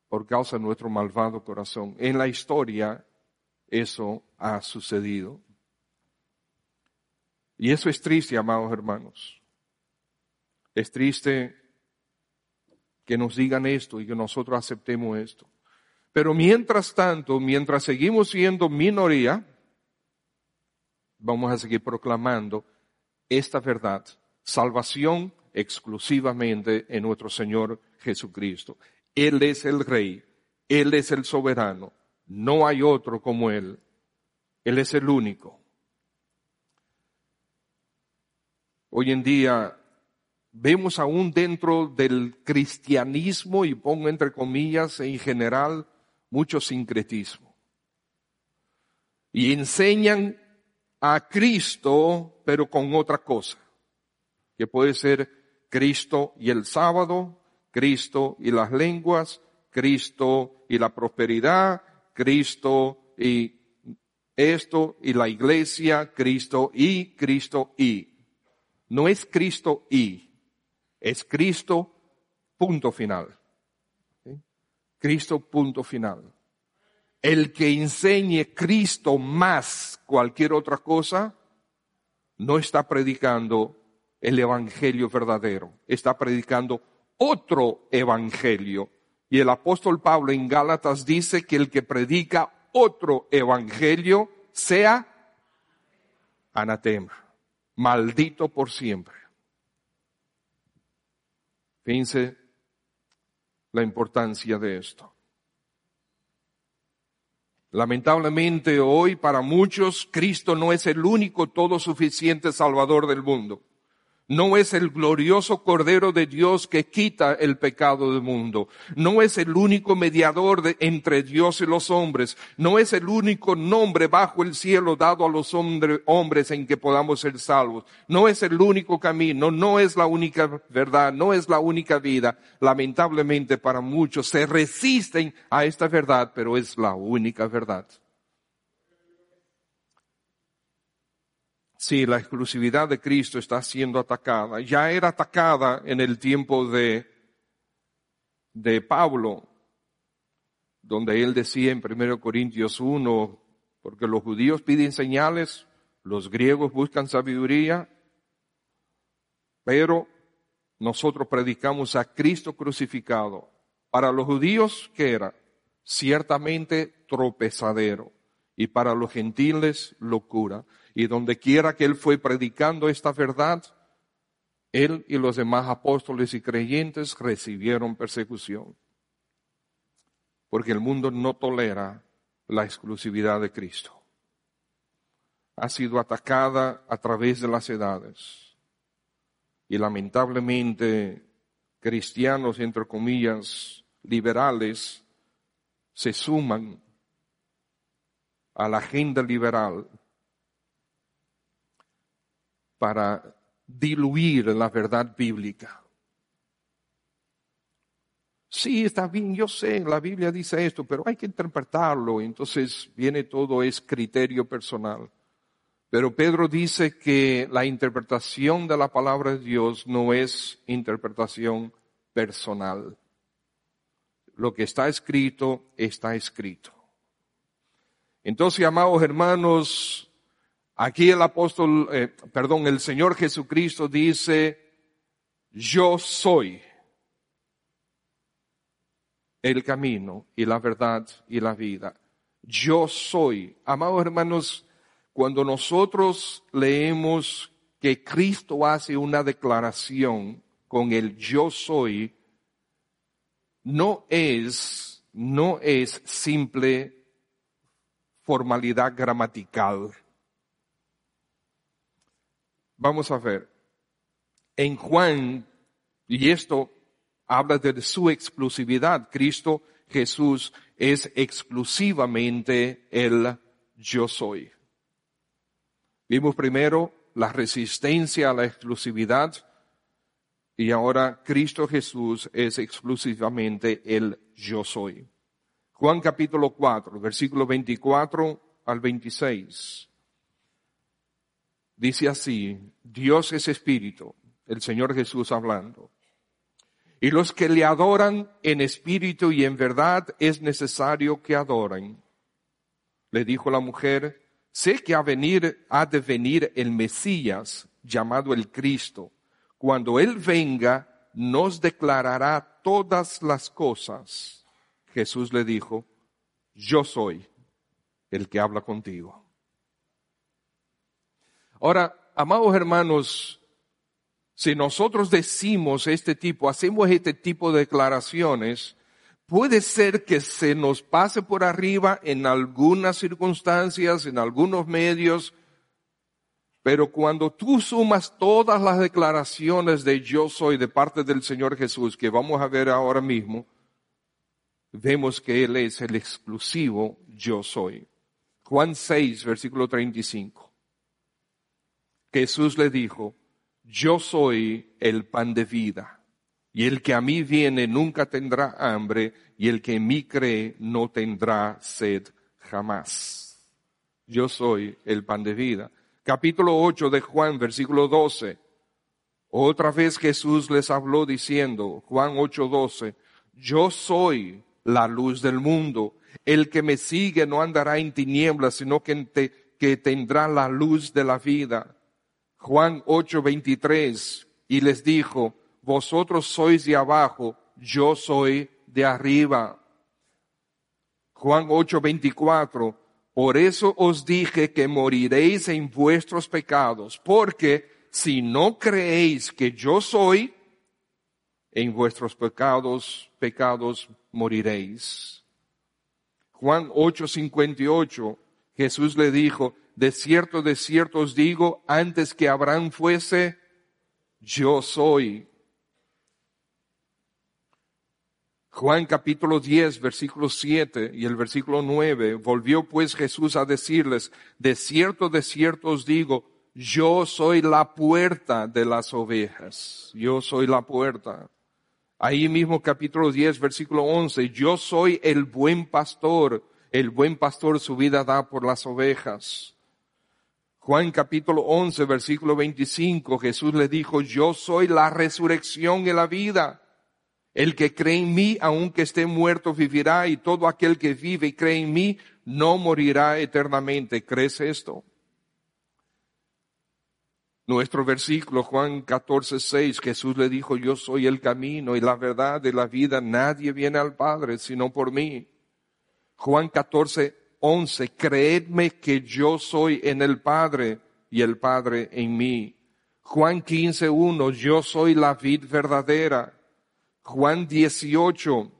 Por 0.07 0.25
causa 0.25 0.57
de 0.57 0.63
nuestro 0.63 0.89
malvado 0.89 1.43
corazón. 1.43 1.95
En 1.99 2.17
la 2.17 2.27
historia 2.27 3.05
eso 3.67 4.23
ha 4.37 4.61
sucedido. 4.61 5.39
Y 7.57 7.71
eso 7.71 7.89
es 7.89 8.01
triste, 8.01 8.37
amados 8.37 8.71
hermanos. 8.71 9.41
Es 10.73 10.91
triste 10.91 11.55
que 13.05 13.17
nos 13.17 13.35
digan 13.35 13.65
esto 13.65 13.99
y 13.99 14.07
que 14.07 14.15
nosotros 14.15 14.57
aceptemos 14.57 15.17
esto. 15.17 15.47
Pero 16.11 16.33
mientras 16.33 16.93
tanto, 16.95 17.39
mientras 17.39 17.83
seguimos 17.83 18.29
siendo 18.29 18.69
minoría, 18.69 19.45
vamos 21.19 21.51
a 21.51 21.57
seguir 21.57 21.83
proclamando 21.83 22.65
esta 23.27 23.59
verdad. 23.59 24.05
Salvación 24.41 25.33
exclusivamente 25.53 26.85
en 26.89 27.03
nuestro 27.03 27.29
Señor 27.29 27.79
Jesucristo. 27.99 28.77
Él 29.13 29.43
es 29.43 29.65
el 29.65 29.85
Rey, 29.85 30.23
Él 30.67 30.93
es 30.93 31.11
el 31.11 31.25
soberano, 31.25 31.93
no 32.25 32.65
hay 32.65 32.81
otro 32.81 33.21
como 33.21 33.51
Él. 33.51 33.79
Él 34.63 34.77
es 34.77 34.93
el 34.93 35.09
único. 35.09 35.59
Hoy 38.91 39.11
en 39.11 39.23
día 39.23 39.77
vemos 40.51 40.99
aún 40.99 41.31
dentro 41.31 41.87
del 41.87 42.37
cristianismo, 42.43 43.65
y 43.65 43.75
pongo 43.75 44.09
entre 44.09 44.31
comillas 44.31 44.99
en 44.99 45.17
general, 45.19 45.87
mucho 46.29 46.59
sincretismo. 46.59 47.55
Y 49.31 49.53
enseñan 49.53 50.37
a 51.01 51.27
Cristo, 51.27 52.41
pero 52.45 52.69
con 52.69 52.93
otra 52.93 53.19
cosa, 53.19 53.57
que 54.57 54.67
puede 54.67 54.93
ser 54.93 55.29
Cristo 55.69 56.33
y 56.37 56.49
el 56.49 56.65
sábado, 56.65 57.39
Cristo 57.71 58.35
y 58.39 58.51
las 58.51 58.71
lenguas, 58.71 59.41
Cristo 59.69 60.65
y 60.67 60.77
la 60.77 60.93
prosperidad, 60.93 61.81
Cristo 62.13 63.13
y 63.17 63.55
esto 64.35 64.97
y 65.01 65.13
la 65.13 65.27
iglesia, 65.27 66.13
Cristo 66.13 66.71
y 66.73 67.15
Cristo 67.15 67.73
y 67.77 68.09
no 68.89 69.07
es 69.07 69.25
Cristo 69.25 69.85
y, 69.89 70.31
es 70.99 71.23
Cristo 71.23 71.93
punto 72.57 72.91
final. 72.91 73.37
Cristo 74.97 75.39
punto 75.39 75.83
final. 75.83 76.33
El 77.21 77.51
que 77.51 77.69
enseñe 77.73 78.53
Cristo 78.53 79.17
más 79.17 80.01
cualquier 80.05 80.53
otra 80.53 80.77
cosa, 80.77 81.35
no 82.37 82.57
está 82.57 82.87
predicando 82.87 83.75
el 84.21 84.39
Evangelio 84.39 85.09
verdadero, 85.09 85.73
está 85.87 86.17
predicando 86.17 86.81
otro 87.17 87.87
Evangelio. 87.91 88.89
Y 89.29 89.39
el 89.39 89.49
apóstol 89.49 90.01
Pablo 90.01 90.31
en 90.31 90.47
Gálatas 90.47 91.05
dice 91.05 91.43
que 91.43 91.57
el 91.57 91.69
que 91.69 91.83
predica 91.83 92.69
otro 92.71 93.27
Evangelio 93.31 94.29
sea 94.51 95.05
anatema 96.53 97.29
maldito 97.79 98.49
por 98.49 98.69
siempre. 98.69 99.15
Fíjense 101.83 102.37
la 103.71 103.81
importancia 103.83 104.57
de 104.57 104.77
esto. 104.77 105.13
Lamentablemente 107.71 108.79
hoy 108.79 109.15
para 109.15 109.41
muchos 109.41 110.07
Cristo 110.11 110.55
no 110.55 110.73
es 110.73 110.87
el 110.87 111.05
único 111.05 111.47
todo 111.47 111.77
suficiente 111.79 112.51
Salvador 112.51 113.05
del 113.05 113.21
mundo 113.21 113.61
no 114.29 114.57
es 114.57 114.75
el 114.75 114.91
glorioso 114.91 115.63
Cordero 115.63 116.11
de 116.11 116.27
Dios 116.27 116.67
que 116.67 116.85
quita 116.85 117.33
el 117.33 117.57
pecado 117.57 118.13
del 118.13 118.21
mundo. 118.21 118.69
No 118.95 119.23
es 119.23 119.39
el 119.39 119.57
único 119.57 119.95
mediador 119.95 120.61
entre 120.79 121.23
Dios 121.23 121.61
y 121.61 121.65
los 121.65 121.89
hombres. 121.89 122.37
No 122.55 122.77
es 122.77 122.93
el 122.93 123.09
único 123.09 123.55
nombre 123.55 124.05
bajo 124.05 124.43
el 124.43 124.53
cielo 124.53 124.95
dado 124.95 125.25
a 125.25 125.29
los 125.29 125.55
hombres 125.55 126.51
en 126.51 126.67
que 126.67 126.77
podamos 126.77 127.21
ser 127.21 127.39
salvos. 127.39 127.85
No 128.07 128.27
es 128.27 128.43
el 128.43 128.61
único 128.61 128.99
camino. 128.99 129.49
No 129.49 129.79
es 129.79 129.97
la 129.97 130.05
única 130.05 130.61
verdad. 130.69 131.11
No 131.11 131.33
es 131.33 131.49
la 131.49 131.57
única 131.57 131.97
vida. 131.97 132.37
Lamentablemente 132.59 133.57
para 133.57 133.81
muchos 133.81 134.29
se 134.29 134.45
resisten 134.45 135.33
a 135.49 135.65
esta 135.65 135.87
verdad, 135.87 136.33
pero 136.35 136.55
es 136.55 136.77
la 136.77 136.93
única 136.93 137.47
verdad. 137.47 137.87
Sí, 141.81 142.05
la 142.05 142.17
exclusividad 142.17 142.89
de 142.89 142.99
Cristo 142.99 143.39
está 143.39 143.61
siendo 143.61 143.99
atacada. 143.99 144.59
Ya 144.59 144.91
era 144.91 145.07
atacada 145.07 145.81
en 145.85 146.01
el 146.01 146.19
tiempo 146.19 146.67
de, 146.67 147.09
de 148.51 148.81
Pablo, 148.81 149.47
donde 150.81 151.23
él 151.23 151.33
decía 151.33 151.71
en 151.71 151.81
1 151.81 152.19
Corintios 152.19 152.81
1, 152.81 153.41
porque 153.81 154.07
los 154.07 154.21
judíos 154.23 154.61
piden 154.61 154.91
señales, 154.91 155.67
los 156.03 156.29
griegos 156.29 156.73
buscan 156.73 157.07
sabiduría, 157.07 157.87
pero 159.63 160.05
nosotros 160.79 161.29
predicamos 161.29 161.95
a 161.95 162.13
Cristo 162.13 162.57
crucificado. 162.57 163.49
Para 163.89 164.11
los 164.11 164.25
judíos, 164.25 164.91
¿qué 164.93 165.13
era? 165.13 165.33
Ciertamente 165.85 167.05
tropezadero. 167.07 168.11
Y 168.57 168.67
para 168.67 168.93
los 168.93 169.13
gentiles, 169.13 169.95
locura. 169.99 170.65
Y 170.99 171.07
donde 171.07 171.39
quiera 171.39 171.77
que 171.77 171.85
él 171.85 171.95
fue 171.95 172.17
predicando 172.17 172.89
esta 172.89 173.13
verdad, 173.13 173.63
él 174.73 175.05
y 175.07 175.17
los 175.17 175.37
demás 175.37 175.69
apóstoles 175.69 176.33
y 176.33 176.41
creyentes 176.41 177.17
recibieron 177.17 177.95
persecución. 177.95 178.75
Porque 180.49 180.73
el 180.73 180.81
mundo 180.81 181.09
no 181.09 181.37
tolera 181.37 182.03
la 182.49 182.65
exclusividad 182.65 183.39
de 183.39 183.49
Cristo. 183.49 183.97
Ha 185.55 185.69
sido 185.69 186.01
atacada 186.01 186.83
a 186.89 186.97
través 186.97 187.39
de 187.39 187.47
las 187.47 187.69
edades. 187.69 188.57
Y 189.69 189.77
lamentablemente 189.77 191.25
cristianos, 191.79 192.59
entre 192.59 192.85
comillas, 192.85 193.85
liberales, 194.03 195.05
se 195.93 196.11
suman 196.11 196.83
a 198.53 198.67
la 198.67 198.79
agenda 198.79 199.23
liberal 199.23 199.87
para 202.79 203.35
diluir 203.67 204.47
la 204.47 204.69
verdad 204.69 205.15
bíblica. 205.15 205.83
Sí, 208.49 208.83
está 208.83 209.07
bien, 209.07 209.35
yo 209.35 209.47
sé, 209.47 209.81
la 209.81 209.99
Biblia 209.99 210.31
dice 210.31 210.65
esto, 210.65 210.83
pero 210.83 211.03
hay 211.05 211.15
que 211.15 211.27
interpretarlo, 211.27 212.19
entonces 212.19 212.89
viene 212.95 213.25
todo 213.25 213.61
es 213.61 213.79
criterio 213.79 214.45
personal. 214.45 215.11
Pero 215.91 216.15
Pedro 216.15 216.47
dice 216.47 216.97
que 216.97 217.47
la 217.51 217.65
interpretación 217.65 218.67
de 218.67 218.77
la 218.77 218.91
palabra 218.91 219.31
de 219.31 219.39
Dios 219.39 219.85
no 219.85 220.13
es 220.13 220.59
interpretación 220.65 221.73
personal. 222.13 222.97
Lo 224.35 224.53
que 224.53 224.63
está 224.63 224.87
escrito, 224.87 225.65
está 225.77 226.15
escrito. 226.15 226.71
Entonces, 228.23 228.65
amados 228.65 229.01
hermanos, 229.01 230.08
aquí 230.79 231.11
el 231.11 231.21
apóstol, 231.21 231.89
eh, 231.91 232.07
perdón, 232.31 232.65
el 232.65 232.79
Señor 232.79 233.15
Jesucristo 233.15 233.89
dice, 233.89 234.57
yo 235.51 235.97
soy 235.99 236.61
el 239.41 239.63
camino 239.63 240.25
y 240.37 240.45
la 240.45 240.59
verdad 240.59 241.05
y 241.27 241.41
la 241.41 241.53
vida. 241.53 241.99
Yo 242.41 242.87
soy. 242.87 243.57
Amados 243.65 243.99
hermanos, 244.01 244.65
cuando 245.11 245.43
nosotros 245.43 246.45
leemos 246.53 247.51
que 247.81 248.01
Cristo 248.01 248.65
hace 248.65 248.95
una 248.95 249.21
declaración 249.21 250.41
con 250.65 250.93
el 250.93 251.17
yo 251.17 251.51
soy, 251.51 252.15
no 253.63 254.05
es, 254.07 255.03
no 255.11 255.59
es 255.61 256.01
simple 256.05 257.03
formalidad 258.21 258.93
gramatical. 258.95 259.91
Vamos 262.79 263.11
a 263.11 263.17
ver. 263.17 263.49
En 264.55 264.77
Juan, 264.77 265.45
y 266.07 266.29
esto 266.29 266.71
habla 267.27 267.57
de 267.57 267.81
su 267.81 268.09
exclusividad, 268.09 269.09
Cristo 269.11 269.61
Jesús 269.89 270.53
es 270.77 271.11
exclusivamente 271.13 272.87
el 272.89 273.37
yo 273.75 274.07
soy. 274.07 274.49
Vimos 276.07 276.35
primero 276.35 277.11
la 277.15 277.33
resistencia 277.33 278.29
a 278.29 278.33
la 278.33 278.45
exclusividad 278.45 279.35
y 280.55 280.71
ahora 280.71 281.21
Cristo 281.23 281.67
Jesús 281.67 282.29
es 282.31 282.59
exclusivamente 282.59 283.81
el 283.85 284.17
yo 284.35 284.63
soy. 284.63 285.05
Juan 285.73 285.99
capítulo 285.99 286.51
4, 286.51 286.97
versículo 286.99 287.45
24 287.45 288.61
al 288.65 288.79
26. 288.79 289.88
Dice 291.79 292.09
así, 292.09 292.59
Dios 292.83 293.31
es 293.31 293.47
espíritu, 293.47 294.13
el 294.45 294.61
Señor 294.61 294.93
Jesús 294.93 295.31
hablando. 295.31 295.91
Y 296.99 297.09
los 297.09 297.31
que 297.31 297.47
le 297.47 297.63
adoran 297.63 298.29
en 298.43 298.59
espíritu 298.59 299.31
y 299.31 299.45
en 299.45 299.55
verdad 299.55 300.05
es 300.19 300.41
necesario 300.41 301.23
que 301.23 301.37
adoren. 301.37 302.03
Le 303.11 303.23
dijo 303.23 303.49
la 303.49 303.61
mujer, 303.61 304.27
sé 304.51 304.83
que 304.83 304.93
a 304.93 305.01
venir, 305.01 305.65
ha 305.69 305.85
de 305.85 306.01
venir 306.01 306.51
el 306.53 306.69
Mesías, 306.69 307.69
llamado 307.81 308.33
el 308.33 308.51
Cristo. 308.51 309.13
Cuando 309.57 310.01
Él 310.01 310.17
venga, 310.17 311.09
nos 311.13 311.61
declarará 311.61 312.59
todas 312.61 313.21
las 313.21 313.49
cosas. 313.49 314.45
Jesús 314.87 315.31
le 315.31 315.45
dijo, 315.45 315.85
yo 316.53 316.83
soy 316.83 317.25
el 318.11 318.27
que 318.27 318.41
habla 318.41 318.59
contigo. 318.59 319.28
Ahora, 321.59 321.95
amados 322.15 322.55
hermanos, 322.55 323.41
si 324.33 324.55
nosotros 324.55 325.09
decimos 325.09 325.87
este 325.87 326.15
tipo, 326.15 326.49
hacemos 326.49 326.89
este 326.89 327.13
tipo 327.13 327.51
de 327.51 327.59
declaraciones, 327.59 328.77
puede 329.25 329.59
ser 329.59 330.05
que 330.05 330.21
se 330.21 330.55
nos 330.55 330.81
pase 330.81 331.21
por 331.21 331.43
arriba 331.43 331.99
en 332.03 332.25
algunas 332.25 332.97
circunstancias, 332.97 334.05
en 334.05 334.17
algunos 334.17 334.65
medios, 334.65 335.33
pero 336.63 336.91
cuando 336.91 337.31
tú 337.31 337.59
sumas 337.59 338.17
todas 338.17 338.61
las 338.61 338.79
declaraciones 338.79 339.83
de 339.83 339.99
yo 340.01 340.29
soy 340.29 340.57
de 340.57 340.67
parte 340.67 341.03
del 341.03 341.21
Señor 341.21 341.57
Jesús, 341.57 341.97
que 341.97 342.09
vamos 342.09 342.41
a 342.41 342.47
ver 342.47 342.69
ahora 342.69 343.01
mismo, 343.01 343.45
vemos 344.71 345.19
que 345.19 345.43
Él 345.43 345.57
es 345.57 345.81
el 345.81 345.95
exclusivo 345.95 346.97
yo 347.07 347.43
soy. 347.43 347.87
Juan 348.43 348.73
6, 348.73 349.25
versículo 349.25 349.67
35. 349.67 350.48
Jesús 352.11 352.57
le 352.57 352.69
dijo, 352.69 353.15
yo 353.63 353.99
soy 353.99 354.75
el 354.79 355.05
pan 355.05 355.33
de 355.33 355.45
vida, 355.45 356.03
y 356.51 356.65
el 356.65 356.81
que 356.81 356.93
a 356.93 357.01
mí 357.01 357.23
viene 357.23 357.67
nunca 357.67 358.07
tendrá 358.07 358.55
hambre, 358.57 359.13
y 359.37 359.47
el 359.47 359.61
que 359.61 359.75
en 359.75 359.85
mí 359.87 360.03
cree 360.03 360.55
no 360.59 360.89
tendrá 360.89 361.57
sed 361.61 362.07
jamás. 362.39 363.39
Yo 364.07 364.27
soy 364.27 364.75
el 364.85 365.05
pan 365.05 365.23
de 365.23 365.35
vida. 365.35 365.71
Capítulo 366.03 366.57
8 366.57 366.89
de 366.89 367.01
Juan, 367.01 367.37
versículo 367.37 367.87
12. 367.87 368.37
Otra 369.29 369.71
vez 369.71 369.99
Jesús 369.99 370.49
les 370.49 370.71
habló 370.71 371.05
diciendo, 371.05 371.83
Juan 371.85 372.13
8, 372.17 372.47
12, 372.47 372.95
yo 373.35 373.69
soy 373.69 374.43
la 374.63 374.87
luz 374.87 375.21
del 375.21 375.39
mundo. 375.39 375.95
El 376.25 376.49
que 376.49 376.63
me 376.63 376.77
sigue 376.77 377.27
no 377.27 377.43
andará 377.43 377.77
en 377.77 377.91
tinieblas, 377.91 378.55
sino 378.55 378.81
que, 378.81 379.53
que 379.59 379.77
tendrá 379.77 380.27
la 380.27 380.49
luz 380.49 380.91
de 380.91 381.03
la 381.03 381.19
vida. 381.19 381.75
Juan 382.39 382.81
8:23, 382.85 384.25
y 384.47 384.61
les 384.61 384.83
dijo, 384.83 385.35
vosotros 385.61 386.25
sois 386.25 386.63
de 386.63 386.75
abajo, 386.75 387.37
yo 387.57 387.95
soy 387.95 388.49
de 388.65 388.85
arriba. 388.85 389.61
Juan 391.13 391.49
8:24, 391.49 392.75
por 393.13 393.35
eso 393.35 393.75
os 393.77 394.05
dije 394.05 394.53
que 394.53 394.67
moriréis 394.67 395.49
en 395.49 395.69
vuestros 395.69 396.29
pecados, 396.29 396.97
porque 397.03 397.87
si 397.91 398.21
no 398.21 398.57
creéis 398.57 399.31
que 399.31 399.51
yo 399.51 399.81
soy, 399.81 400.33
en 401.51 401.73
vuestros 401.73 402.15
pecados, 402.15 403.11
pecados 403.19 403.89
moriréis. 404.11 405.25
Juan 406.31 406.69
8:58, 406.69 408.17
Jesús 408.55 408.95
le 408.97 409.11
dijo, 409.11 409.55
de 409.79 409.93
cierto, 409.93 410.41
de 410.41 410.57
cierto 410.57 410.99
os 410.99 411.15
digo, 411.15 411.63
antes 411.65 412.13
que 412.13 412.27
Abraham 412.27 412.69
fuese, 412.69 413.39
yo 414.19 414.61
soy. 414.61 415.29
Juan 418.49 418.85
capítulo 418.85 419.39
10, 419.39 419.79
versículo 419.79 420.27
7 420.27 420.91
y 420.93 421.05
el 421.05 421.15
versículo 421.15 421.61
9, 421.61 422.15
volvió 422.15 422.67
pues 422.67 422.93
Jesús 422.93 423.37
a 423.37 423.45
decirles, 423.45 424.11
de 424.37 424.57
cierto, 424.57 425.07
de 425.07 425.21
cierto 425.21 425.69
os 425.69 425.85
digo, 425.85 426.29
yo 426.53 427.05
soy 427.05 427.41
la 427.41 427.73
puerta 427.73 428.47
de 428.47 428.65
las 428.65 428.93
ovejas, 428.93 429.91
yo 429.93 430.19
soy 430.19 430.45
la 430.45 430.61
puerta. 430.61 431.31
Ahí 431.97 432.27
mismo 432.27 432.61
capítulo 432.61 433.13
10, 433.13 433.39
versículo 433.39 433.83
11, 433.83 434.27
yo 434.31 434.57
soy 434.57 434.99
el 435.03 435.23
buen 435.23 435.65
pastor, 435.65 436.43
el 436.69 436.89
buen 436.89 437.15
pastor 437.15 437.61
su 437.61 437.77
vida 437.77 438.03
da 438.03 438.27
por 438.27 438.45
las 438.45 438.65
ovejas. 438.65 439.55
Juan 440.69 440.91
capítulo 440.91 441.41
11, 441.41 441.85
versículo 441.85 442.35
25, 442.35 443.17
Jesús 443.17 443.55
le 443.55 443.67
dijo, 443.67 444.01
yo 444.01 444.35
soy 444.35 444.67
la 444.67 444.91
resurrección 444.91 445.87
y 445.87 445.93
la 445.93 446.05
vida. 446.05 446.61
El 447.33 447.55
que 447.55 447.73
cree 447.73 447.97
en 447.97 448.13
mí, 448.13 448.37
aunque 448.39 448.83
esté 448.83 449.07
muerto, 449.07 449.51
vivirá, 449.51 450.05
y 450.05 450.17
todo 450.17 450.47
aquel 450.47 450.77
que 450.77 450.93
vive 450.93 451.25
y 451.25 451.33
cree 451.33 451.57
en 451.57 451.73
mí, 451.73 451.97
no 452.23 452.59
morirá 452.59 453.17
eternamente. 453.17 454.05
¿Crees 454.05 454.41
esto? 454.41 454.83
Nuestro 457.47 457.83
versículo, 457.83 458.43
Juan 458.43 458.83
14, 458.83 459.39
6, 459.39 459.79
Jesús 459.79 460.17
le 460.17 460.29
dijo, 460.29 460.55
yo 460.55 460.75
soy 460.75 461.07
el 461.07 461.19
camino 461.19 461.75
y 461.75 461.81
la 461.81 461.95
verdad 461.95 462.39
de 462.39 462.53
la 462.53 462.67
vida, 462.67 463.01
nadie 463.01 463.53
viene 463.53 463.79
al 463.79 463.95
Padre 463.95 464.37
sino 464.37 464.71
por 464.71 464.91
mí. 464.91 465.27
Juan 466.15 466.47
14, 466.47 467.18
11, 467.39 467.89
creedme 467.89 468.71
que 468.71 469.01
yo 469.01 469.39
soy 469.39 469.79
en 469.83 470.01
el 470.01 470.21
Padre 470.21 470.79
y 471.09 471.21
el 471.21 471.37
Padre 471.37 471.89
en 471.91 472.17
mí. 472.17 472.55
Juan 473.01 473.41
15, 473.41 473.89
1, 473.89 474.29
yo 474.31 474.61
soy 474.61 474.93
la 474.93 475.13
vid 475.15 475.45
verdadera. 475.49 476.33
Juan 477.01 477.47
18, 477.47 478.51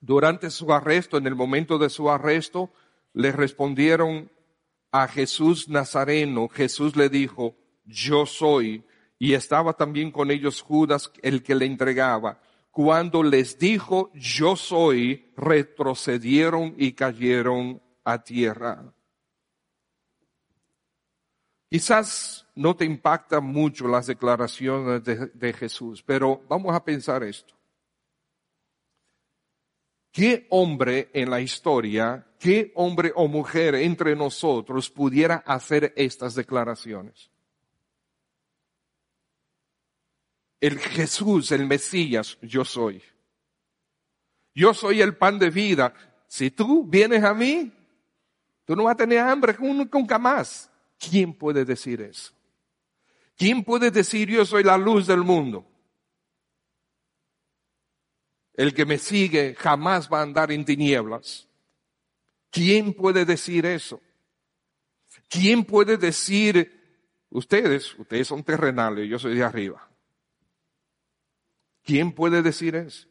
durante 0.00 0.50
su 0.50 0.72
arresto, 0.72 1.18
en 1.18 1.26
el 1.26 1.36
momento 1.36 1.78
de 1.78 1.90
su 1.90 2.10
arresto, 2.10 2.70
le 3.12 3.32
respondieron 3.32 4.30
a 4.90 5.06
Jesús 5.06 5.68
Nazareno. 5.68 6.48
Jesús 6.48 6.96
le 6.96 7.08
dijo, 7.08 7.54
yo 7.84 8.26
soy. 8.26 8.84
Y 9.18 9.34
estaba 9.34 9.74
también 9.74 10.10
con 10.10 10.30
ellos 10.30 10.62
Judas, 10.62 11.12
el 11.22 11.42
que 11.42 11.54
le 11.54 11.66
entregaba. 11.66 12.40
Cuando 12.70 13.22
les 13.22 13.58
dijo, 13.58 14.10
yo 14.14 14.56
soy, 14.56 15.30
retrocedieron 15.36 16.74
y 16.78 16.92
cayeron 16.92 17.82
a 18.12 18.22
tierra. 18.22 18.92
Quizás 21.68 22.46
no 22.56 22.74
te 22.74 22.84
impactan 22.84 23.44
mucho 23.44 23.86
las 23.86 24.06
declaraciones 24.06 25.04
de, 25.04 25.26
de, 25.28 25.52
Jesús, 25.52 26.02
pero 26.02 26.42
vamos 26.48 26.74
a 26.74 26.84
pensar 26.84 27.22
esto. 27.22 27.54
¿qué 30.12 30.46
hombre 30.50 31.10
en 31.12 31.30
la 31.30 31.40
historia, 31.40 32.26
qué 32.38 32.72
hombre 32.74 33.12
o 33.14 33.28
mujer 33.28 33.74
entre 33.74 34.16
nosotros 34.16 34.90
pudiera 34.90 35.36
hacer 35.46 35.92
estas 35.96 36.34
declaraciones? 36.34 37.30
El 40.60 40.78
Jesús, 40.78 41.52
el 41.52 41.66
Mesías, 41.66 42.36
yo 42.42 42.64
soy. 42.64 43.02
Yo 44.54 44.74
soy 44.74 45.00
el 45.00 45.16
pan 45.16 45.38
de 45.38 45.48
vida. 45.48 45.94
Si 46.26 46.50
tú 46.50 46.84
vienes 46.84 47.24
a 47.24 47.32
mí, 47.32 47.72
tú 48.70 48.76
no 48.76 48.84
vas 48.84 48.92
a 48.92 48.98
tener 48.98 49.18
hambre 49.18 49.56
nunca 49.58 50.16
más. 50.16 50.70
¿Quién 50.96 51.34
puede 51.34 51.64
decir 51.64 52.00
eso? 52.02 52.32
¿Quién 53.36 53.64
puede 53.64 53.90
decir 53.90 54.28
yo 54.28 54.46
soy 54.46 54.62
la 54.62 54.78
luz 54.78 55.08
del 55.08 55.24
mundo? 55.24 55.66
El 58.54 58.72
que 58.72 58.86
me 58.86 58.96
sigue 58.98 59.56
jamás 59.56 60.08
va 60.08 60.20
a 60.20 60.22
andar 60.22 60.52
en 60.52 60.64
tinieblas. 60.64 61.48
¿Quién 62.48 62.94
puede 62.94 63.24
decir 63.24 63.66
eso? 63.66 64.00
¿Quién 65.28 65.64
puede 65.64 65.96
decir, 65.96 67.02
ustedes, 67.28 67.98
ustedes 67.98 68.28
son 68.28 68.44
terrenales, 68.44 69.10
yo 69.10 69.18
soy 69.18 69.34
de 69.34 69.42
arriba? 69.42 69.90
¿Quién 71.82 72.12
puede 72.12 72.40
decir 72.40 72.76
eso? 72.76 73.08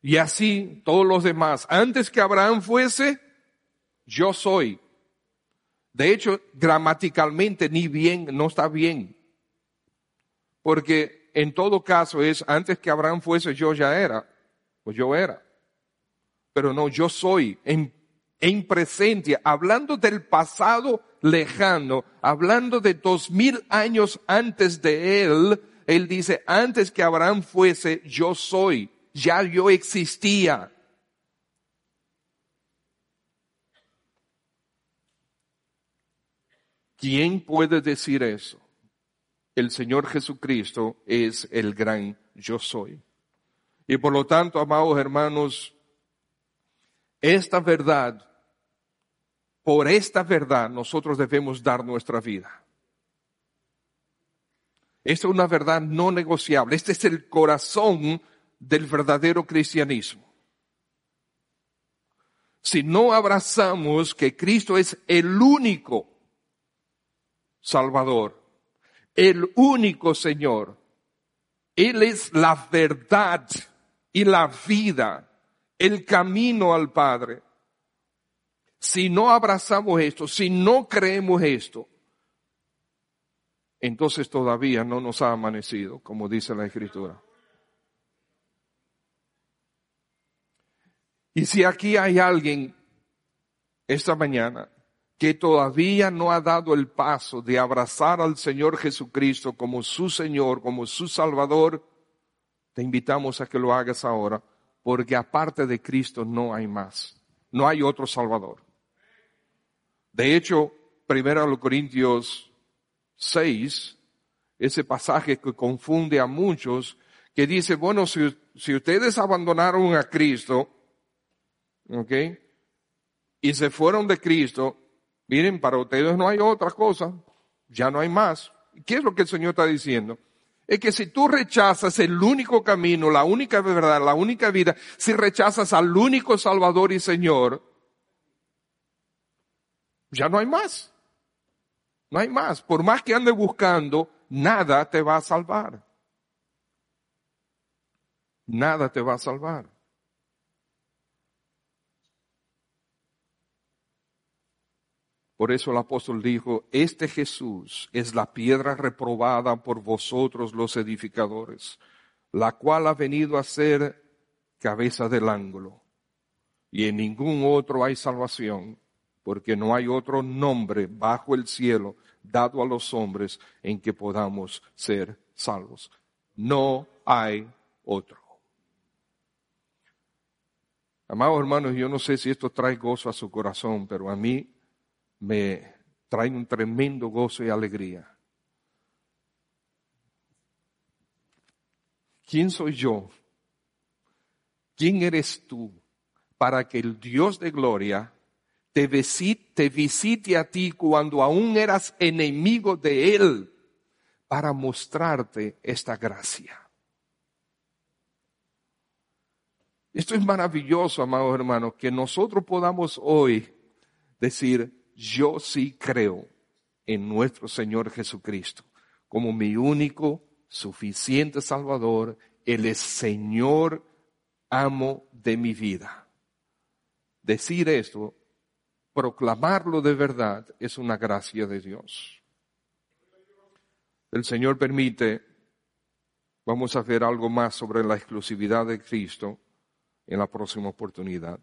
Y 0.00 0.16
así 0.16 0.82
todos 0.84 1.06
los 1.06 1.22
demás, 1.22 1.68
antes 1.70 2.10
que 2.10 2.20
Abraham 2.20 2.62
fuese, 2.62 3.20
yo 4.12 4.32
soy. 4.32 4.78
De 5.92 6.12
hecho, 6.12 6.40
gramaticalmente 6.54 7.68
ni 7.68 7.88
bien, 7.88 8.28
no 8.32 8.46
está 8.46 8.68
bien. 8.68 9.16
Porque 10.62 11.30
en 11.34 11.52
todo 11.52 11.82
caso 11.82 12.22
es, 12.22 12.44
antes 12.46 12.78
que 12.78 12.90
Abraham 12.90 13.20
fuese, 13.20 13.54
yo 13.54 13.72
ya 13.72 13.98
era. 13.98 14.28
Pues 14.84 14.96
yo 14.96 15.14
era. 15.14 15.42
Pero 16.52 16.72
no, 16.72 16.88
yo 16.88 17.08
soy 17.08 17.58
en, 17.64 17.92
en 18.40 18.66
presente, 18.66 19.38
hablando 19.42 19.96
del 19.96 20.24
pasado 20.26 21.02
lejano, 21.22 22.04
hablando 22.20 22.80
de 22.80 22.94
dos 22.94 23.30
mil 23.30 23.64
años 23.68 24.20
antes 24.26 24.82
de 24.82 25.24
él, 25.24 25.60
él 25.86 26.06
dice, 26.06 26.42
antes 26.46 26.90
que 26.90 27.02
Abraham 27.02 27.42
fuese, 27.42 28.02
yo 28.04 28.34
soy. 28.34 28.90
Ya 29.14 29.42
yo 29.42 29.68
existía. 29.68 30.71
¿Quién 37.02 37.40
puede 37.40 37.80
decir 37.80 38.22
eso? 38.22 38.60
El 39.56 39.72
Señor 39.72 40.06
Jesucristo 40.06 41.02
es 41.04 41.48
el 41.50 41.74
gran 41.74 42.16
yo 42.36 42.60
soy. 42.60 43.02
Y 43.88 43.96
por 43.96 44.12
lo 44.12 44.24
tanto, 44.24 44.60
amados 44.60 44.96
hermanos, 44.96 45.74
esta 47.20 47.58
verdad, 47.58 48.24
por 49.64 49.88
esta 49.88 50.22
verdad 50.22 50.70
nosotros 50.70 51.18
debemos 51.18 51.60
dar 51.60 51.84
nuestra 51.84 52.20
vida. 52.20 52.64
Esta 55.02 55.26
es 55.26 55.34
una 55.34 55.48
verdad 55.48 55.80
no 55.80 56.12
negociable. 56.12 56.76
Este 56.76 56.92
es 56.92 57.04
el 57.04 57.28
corazón 57.28 58.22
del 58.60 58.86
verdadero 58.86 59.44
cristianismo. 59.44 60.32
Si 62.60 62.84
no 62.84 63.12
abrazamos 63.12 64.14
que 64.14 64.36
Cristo 64.36 64.78
es 64.78 64.96
el 65.08 65.42
único 65.42 66.11
Salvador, 67.62 68.38
el 69.14 69.50
único 69.54 70.14
Señor. 70.14 70.76
Él 71.74 72.02
es 72.02 72.34
la 72.34 72.68
verdad 72.70 73.48
y 74.12 74.24
la 74.24 74.52
vida, 74.66 75.30
el 75.78 76.04
camino 76.04 76.74
al 76.74 76.92
Padre. 76.92 77.42
Si 78.78 79.08
no 79.08 79.30
abrazamos 79.30 80.00
esto, 80.02 80.26
si 80.28 80.50
no 80.50 80.86
creemos 80.88 81.40
esto, 81.40 81.88
entonces 83.80 84.28
todavía 84.28 84.84
no 84.84 85.00
nos 85.00 85.22
ha 85.22 85.32
amanecido, 85.32 86.00
como 86.00 86.28
dice 86.28 86.54
la 86.54 86.66
Escritura. 86.66 87.22
Y 91.34 91.46
si 91.46 91.64
aquí 91.64 91.96
hay 91.96 92.18
alguien 92.18 92.76
esta 93.86 94.14
mañana 94.14 94.71
que 95.22 95.34
todavía 95.34 96.10
no 96.10 96.32
ha 96.32 96.40
dado 96.40 96.74
el 96.74 96.88
paso 96.88 97.40
de 97.40 97.56
abrazar 97.56 98.20
al 98.20 98.36
Señor 98.36 98.76
Jesucristo 98.76 99.52
como 99.52 99.80
su 99.84 100.10
Señor, 100.10 100.60
como 100.60 100.84
su 100.84 101.06
Salvador, 101.06 101.88
te 102.72 102.82
invitamos 102.82 103.40
a 103.40 103.46
que 103.46 103.60
lo 103.60 103.72
hagas 103.72 104.04
ahora, 104.04 104.42
porque 104.82 105.14
aparte 105.14 105.64
de 105.64 105.80
Cristo 105.80 106.24
no 106.24 106.52
hay 106.52 106.66
más, 106.66 107.22
no 107.52 107.68
hay 107.68 107.82
otro 107.82 108.04
Salvador. 108.04 108.64
De 110.10 110.34
hecho, 110.34 110.72
primero 111.06 111.60
Corintios 111.60 112.52
6, 113.14 113.96
ese 114.58 114.82
pasaje 114.82 115.38
que 115.38 115.52
confunde 115.52 116.18
a 116.18 116.26
muchos, 116.26 116.98
que 117.32 117.46
dice, 117.46 117.76
bueno, 117.76 118.08
si, 118.08 118.36
si 118.56 118.74
ustedes 118.74 119.16
abandonaron 119.18 119.94
a 119.94 120.02
Cristo, 120.02 120.68
¿ok? 121.90 122.12
Y 123.40 123.54
se 123.54 123.70
fueron 123.70 124.08
de 124.08 124.18
Cristo, 124.18 124.81
Miren, 125.28 125.60
para 125.60 125.78
ustedes 125.78 126.16
no 126.16 126.28
hay 126.28 126.38
otra 126.38 126.70
cosa, 126.70 127.12
ya 127.68 127.90
no 127.90 128.00
hay 128.00 128.08
más. 128.08 128.52
¿Qué 128.84 128.96
es 128.96 129.04
lo 129.04 129.14
que 129.14 129.22
el 129.22 129.28
Señor 129.28 129.50
está 129.50 129.66
diciendo? 129.66 130.18
Es 130.66 130.78
que 130.78 130.92
si 130.92 131.06
tú 131.06 131.28
rechazas 131.28 131.98
el 131.98 132.22
único 132.22 132.62
camino, 132.62 133.10
la 133.10 133.24
única 133.24 133.60
verdad, 133.60 134.02
la 134.04 134.14
única 134.14 134.50
vida, 134.50 134.76
si 134.96 135.12
rechazas 135.12 135.72
al 135.72 135.96
único 135.96 136.38
Salvador 136.38 136.92
y 136.92 137.00
Señor, 137.00 137.62
ya 140.10 140.28
no 140.28 140.38
hay 140.38 140.46
más. 140.46 140.92
No 142.10 142.20
hay 142.20 142.28
más. 142.28 142.62
Por 142.62 142.82
más 142.82 143.02
que 143.02 143.14
ande 143.14 143.32
buscando, 143.32 144.10
nada 144.28 144.88
te 144.88 145.02
va 145.02 145.16
a 145.16 145.20
salvar. 145.20 145.84
Nada 148.46 148.92
te 148.92 149.00
va 149.00 149.14
a 149.14 149.18
salvar. 149.18 149.68
Por 155.42 155.50
eso 155.50 155.72
el 155.72 155.76
apóstol 155.76 156.22
dijo, 156.22 156.68
este 156.70 157.08
Jesús 157.08 157.90
es 157.92 158.14
la 158.14 158.32
piedra 158.32 158.76
reprobada 158.76 159.56
por 159.56 159.82
vosotros 159.82 160.52
los 160.52 160.76
edificadores, 160.76 161.80
la 162.30 162.52
cual 162.52 162.86
ha 162.86 162.94
venido 162.94 163.36
a 163.36 163.42
ser 163.42 164.04
cabeza 164.60 165.08
del 165.08 165.28
ángulo. 165.28 165.80
Y 166.70 166.84
en 166.84 166.98
ningún 166.98 167.42
otro 167.44 167.82
hay 167.82 167.96
salvación, 167.96 168.78
porque 169.24 169.56
no 169.56 169.74
hay 169.74 169.88
otro 169.88 170.22
nombre 170.22 170.86
bajo 170.88 171.34
el 171.34 171.48
cielo 171.48 171.96
dado 172.22 172.62
a 172.62 172.64
los 172.64 172.94
hombres 172.94 173.40
en 173.64 173.80
que 173.80 173.92
podamos 173.92 174.62
ser 174.76 175.18
salvos. 175.34 175.90
No 176.36 176.86
hay 177.04 177.50
otro. 177.82 178.20
Amados 181.08 181.40
hermanos, 181.40 181.74
yo 181.74 181.88
no 181.88 181.98
sé 181.98 182.16
si 182.16 182.30
esto 182.30 182.48
trae 182.48 182.76
gozo 182.76 183.10
a 183.10 183.12
su 183.12 183.28
corazón, 183.28 183.88
pero 183.88 184.08
a 184.08 184.14
mí 184.14 184.48
me 185.22 185.76
traen 186.08 186.34
un 186.34 186.46
tremendo 186.46 187.06
gozo 187.06 187.44
y 187.44 187.48
alegría. 187.48 188.08
¿Quién 192.26 192.50
soy 192.50 192.74
yo? 192.74 193.08
¿Quién 194.74 195.02
eres 195.02 195.46
tú 195.46 195.72
para 196.36 196.66
que 196.66 196.80
el 196.80 196.98
Dios 196.98 197.38
de 197.38 197.52
gloria 197.52 198.12
te 198.72 198.88
visite, 198.88 199.68
visite 199.68 200.36
a 200.36 200.50
ti 200.50 200.72
cuando 200.72 201.22
aún 201.22 201.56
eras 201.56 201.94
enemigo 202.00 202.76
de 202.76 203.14
Él 203.14 203.52
para 204.26 204.52
mostrarte 204.52 205.60
esta 205.62 205.96
gracia? 205.96 206.68
Esto 209.92 210.16
es 210.16 210.24
maravilloso, 210.24 211.00
amados 211.00 211.32
hermanos, 211.32 211.74
que 211.74 211.92
nosotros 211.92 212.44
podamos 212.44 212.98
hoy 213.00 213.54
decir, 214.18 214.81
yo 214.94 215.38
sí 215.38 215.76
creo 215.78 216.28
en 216.86 217.08
nuestro 217.08 217.48
Señor 217.48 217.90
Jesucristo 217.90 218.64
como 219.12 219.30
mi 219.32 219.56
único, 219.56 220.24
suficiente 220.48 221.42
Salvador. 221.42 222.16
Es 222.46 222.78
Señor, 222.78 223.84
amo 224.48 225.06
de 225.12 225.36
mi 225.36 225.52
vida. 225.52 226.08
Decir 227.22 227.68
esto, 227.68 228.14
proclamarlo 228.94 229.82
de 229.82 229.94
verdad, 229.94 230.46
es 230.58 230.78
una 230.78 230.96
gracia 230.96 231.46
de 231.46 231.60
Dios. 231.60 232.22
El 234.10 234.24
Señor 234.24 234.58
permite, 234.58 235.22
vamos 236.46 236.74
a 236.74 236.82
ver 236.82 237.04
algo 237.04 237.28
más 237.28 237.54
sobre 237.54 237.84
la 237.84 237.96
exclusividad 237.96 238.66
de 238.66 238.80
Cristo 238.80 239.38
en 240.06 240.18
la 240.18 240.26
próxima 240.26 240.70
oportunidad. 240.70 241.40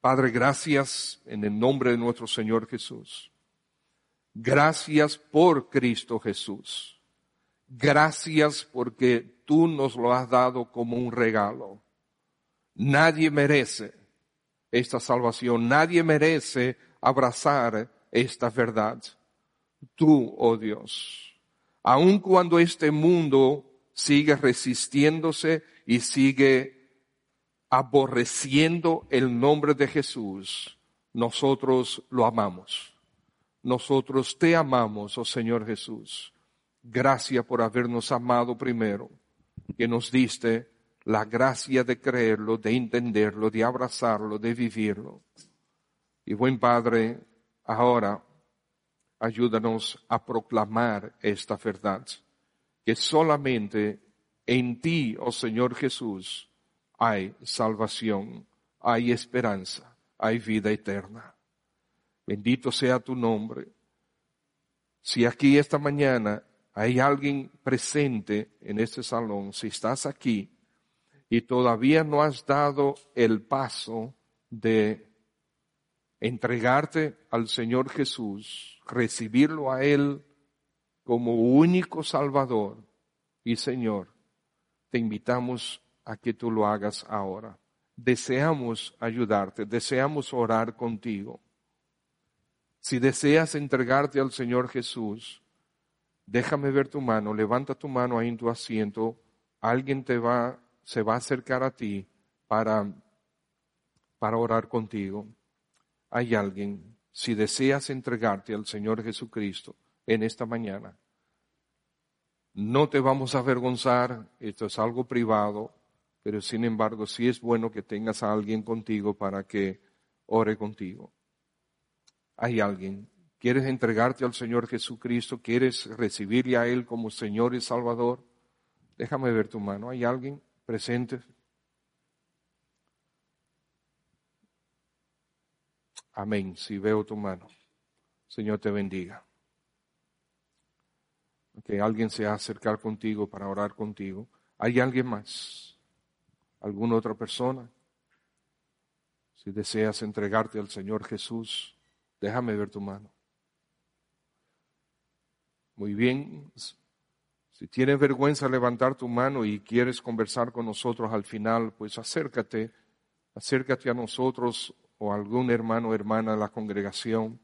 Padre, 0.00 0.30
gracias 0.30 1.20
en 1.26 1.44
el 1.44 1.58
nombre 1.58 1.90
de 1.90 1.98
nuestro 1.98 2.26
Señor 2.26 2.66
Jesús. 2.66 3.30
Gracias 4.32 5.18
por 5.18 5.68
Cristo 5.68 6.18
Jesús. 6.18 6.98
Gracias 7.68 8.64
porque 8.64 9.42
tú 9.44 9.68
nos 9.68 9.96
lo 9.96 10.12
has 10.14 10.28
dado 10.30 10.72
como 10.72 10.96
un 10.96 11.12
regalo. 11.12 11.82
Nadie 12.74 13.30
merece 13.30 13.92
esta 14.70 15.00
salvación, 15.00 15.68
nadie 15.68 16.02
merece 16.02 16.78
abrazar 17.02 17.92
esta 18.10 18.48
verdad. 18.48 19.02
Tú, 19.94 20.34
oh 20.38 20.56
Dios, 20.56 21.34
aun 21.82 22.20
cuando 22.20 22.58
este 22.58 22.90
mundo 22.90 23.70
sigue 23.92 24.34
resistiéndose 24.34 25.62
y 25.84 26.00
sigue 26.00 26.79
aborreciendo 27.70 29.06
el 29.10 29.38
nombre 29.38 29.74
de 29.74 29.86
Jesús, 29.86 30.76
nosotros 31.12 32.02
lo 32.10 32.26
amamos. 32.26 32.92
Nosotros 33.62 34.36
te 34.36 34.56
amamos, 34.56 35.16
oh 35.16 35.24
Señor 35.24 35.64
Jesús. 35.64 36.32
Gracias 36.82 37.44
por 37.44 37.62
habernos 37.62 38.10
amado 38.10 38.58
primero, 38.58 39.08
que 39.78 39.86
nos 39.86 40.10
diste 40.10 40.68
la 41.04 41.24
gracia 41.24 41.84
de 41.84 42.00
creerlo, 42.00 42.56
de 42.58 42.74
entenderlo, 42.74 43.50
de 43.50 43.62
abrazarlo, 43.62 44.38
de 44.38 44.52
vivirlo. 44.52 45.22
Y 46.24 46.34
buen 46.34 46.58
Padre, 46.58 47.20
ahora 47.64 48.22
ayúdanos 49.20 50.04
a 50.08 50.24
proclamar 50.24 51.14
esta 51.20 51.56
verdad, 51.56 52.06
que 52.84 52.96
solamente 52.96 54.00
en 54.46 54.80
ti, 54.80 55.16
oh 55.20 55.30
Señor 55.30 55.74
Jesús, 55.74 56.49
hay 57.00 57.34
salvación, 57.42 58.46
hay 58.78 59.10
esperanza, 59.10 59.96
hay 60.18 60.38
vida 60.38 60.70
eterna. 60.70 61.34
Bendito 62.26 62.70
sea 62.70 63.00
tu 63.00 63.16
nombre. 63.16 63.68
Si 65.00 65.24
aquí 65.24 65.56
esta 65.56 65.78
mañana 65.78 66.44
hay 66.74 67.00
alguien 67.00 67.50
presente 67.62 68.50
en 68.60 68.78
este 68.78 69.02
salón, 69.02 69.54
si 69.54 69.68
estás 69.68 70.04
aquí 70.04 70.50
y 71.30 71.40
todavía 71.40 72.04
no 72.04 72.22
has 72.22 72.44
dado 72.44 72.94
el 73.14 73.40
paso 73.40 74.14
de 74.50 75.10
entregarte 76.20 77.16
al 77.30 77.48
Señor 77.48 77.88
Jesús, 77.88 78.78
recibirlo 78.86 79.72
a 79.72 79.82
Él 79.82 80.22
como 81.02 81.34
único 81.34 82.02
Salvador 82.02 82.76
y 83.42 83.56
Señor, 83.56 84.12
te 84.90 84.98
invitamos 84.98 85.80
a 86.04 86.16
que 86.16 86.34
tú 86.34 86.50
lo 86.50 86.66
hagas 86.66 87.04
ahora. 87.08 87.58
Deseamos 87.96 88.94
ayudarte, 88.98 89.66
deseamos 89.66 90.32
orar 90.32 90.76
contigo. 90.76 91.40
Si 92.80 92.98
deseas 92.98 93.54
entregarte 93.54 94.20
al 94.20 94.32
Señor 94.32 94.68
Jesús, 94.68 95.42
déjame 96.26 96.70
ver 96.70 96.88
tu 96.88 97.00
mano, 97.00 97.34
levanta 97.34 97.74
tu 97.74 97.88
mano 97.88 98.18
ahí 98.18 98.28
en 98.28 98.38
tu 98.38 98.48
asiento, 98.48 99.20
alguien 99.60 100.02
te 100.02 100.16
va, 100.18 100.58
se 100.82 101.02
va 101.02 101.14
a 101.14 101.18
acercar 101.18 101.62
a 101.62 101.70
ti 101.70 102.06
para, 102.48 102.90
para 104.18 104.36
orar 104.38 104.68
contigo. 104.68 105.26
Hay 106.08 106.34
alguien, 106.34 106.96
si 107.12 107.34
deseas 107.34 107.90
entregarte 107.90 108.54
al 108.54 108.64
Señor 108.64 109.02
Jesucristo 109.02 109.76
en 110.06 110.22
esta 110.22 110.46
mañana, 110.46 110.96
no 112.54 112.88
te 112.88 112.98
vamos 112.98 113.34
a 113.34 113.40
avergonzar, 113.40 114.26
esto 114.40 114.66
es 114.66 114.78
algo 114.78 115.04
privado, 115.04 115.72
pero 116.22 116.40
sin 116.40 116.64
embargo 116.64 117.06
sí 117.06 117.28
es 117.28 117.40
bueno 117.40 117.70
que 117.70 117.82
tengas 117.82 118.22
a 118.22 118.32
alguien 118.32 118.62
contigo 118.62 119.14
para 119.14 119.44
que 119.46 119.80
ore 120.26 120.56
contigo 120.56 121.12
hay 122.42 122.58
alguien, 122.58 123.06
quieres 123.38 123.66
entregarte 123.66 124.24
al 124.24 124.32
Señor 124.32 124.66
Jesucristo, 124.66 125.42
quieres 125.42 125.84
recibirle 125.84 126.56
a 126.56 126.66
Él 126.66 126.86
como 126.86 127.10
Señor 127.10 127.54
y 127.54 127.60
Salvador, 127.60 128.24
déjame 128.96 129.30
ver 129.30 129.46
tu 129.48 129.60
mano. 129.60 129.90
¿Hay 129.90 130.04
alguien 130.04 130.42
presente? 130.64 131.20
Amén. 136.12 136.56
Si 136.56 136.78
veo 136.78 137.04
tu 137.04 137.14
mano, 137.14 137.46
Señor 138.26 138.58
te 138.58 138.70
bendiga. 138.70 139.22
Que 141.62 141.78
alguien 141.78 142.08
se 142.08 142.24
va 142.24 142.30
a 142.32 142.34
acercar 142.36 142.80
contigo 142.80 143.28
para 143.28 143.48
orar 143.48 143.74
contigo. 143.74 144.30
¿Hay 144.56 144.80
alguien 144.80 145.06
más? 145.06 145.78
¿Alguna 146.60 146.96
otra 146.96 147.14
persona? 147.14 147.68
Si 149.34 149.50
deseas 149.50 150.02
entregarte 150.02 150.58
al 150.58 150.68
Señor 150.68 151.04
Jesús, 151.04 151.76
Déjame 152.20 152.54
ver 152.54 152.68
tu 152.68 152.80
mano. 152.80 153.10
Muy 155.76 155.94
bien. 155.94 156.52
Si 157.50 157.66
tienes 157.66 157.98
vergüenza 157.98 158.48
levantar 158.48 158.94
tu 158.94 159.08
mano 159.08 159.44
y 159.44 159.60
quieres 159.60 160.02
conversar 160.02 160.52
con 160.52 160.66
nosotros 160.66 161.12
al 161.12 161.24
final, 161.24 161.72
pues 161.72 161.98
acércate, 161.98 162.70
acércate 163.34 163.88
a 163.88 163.94
nosotros 163.94 164.74
o 164.98 165.12
a 165.12 165.16
algún 165.16 165.50
hermano 165.50 165.88
o 165.88 165.94
hermana 165.94 166.32
de 166.32 166.38
la 166.38 166.48
congregación 166.48 167.40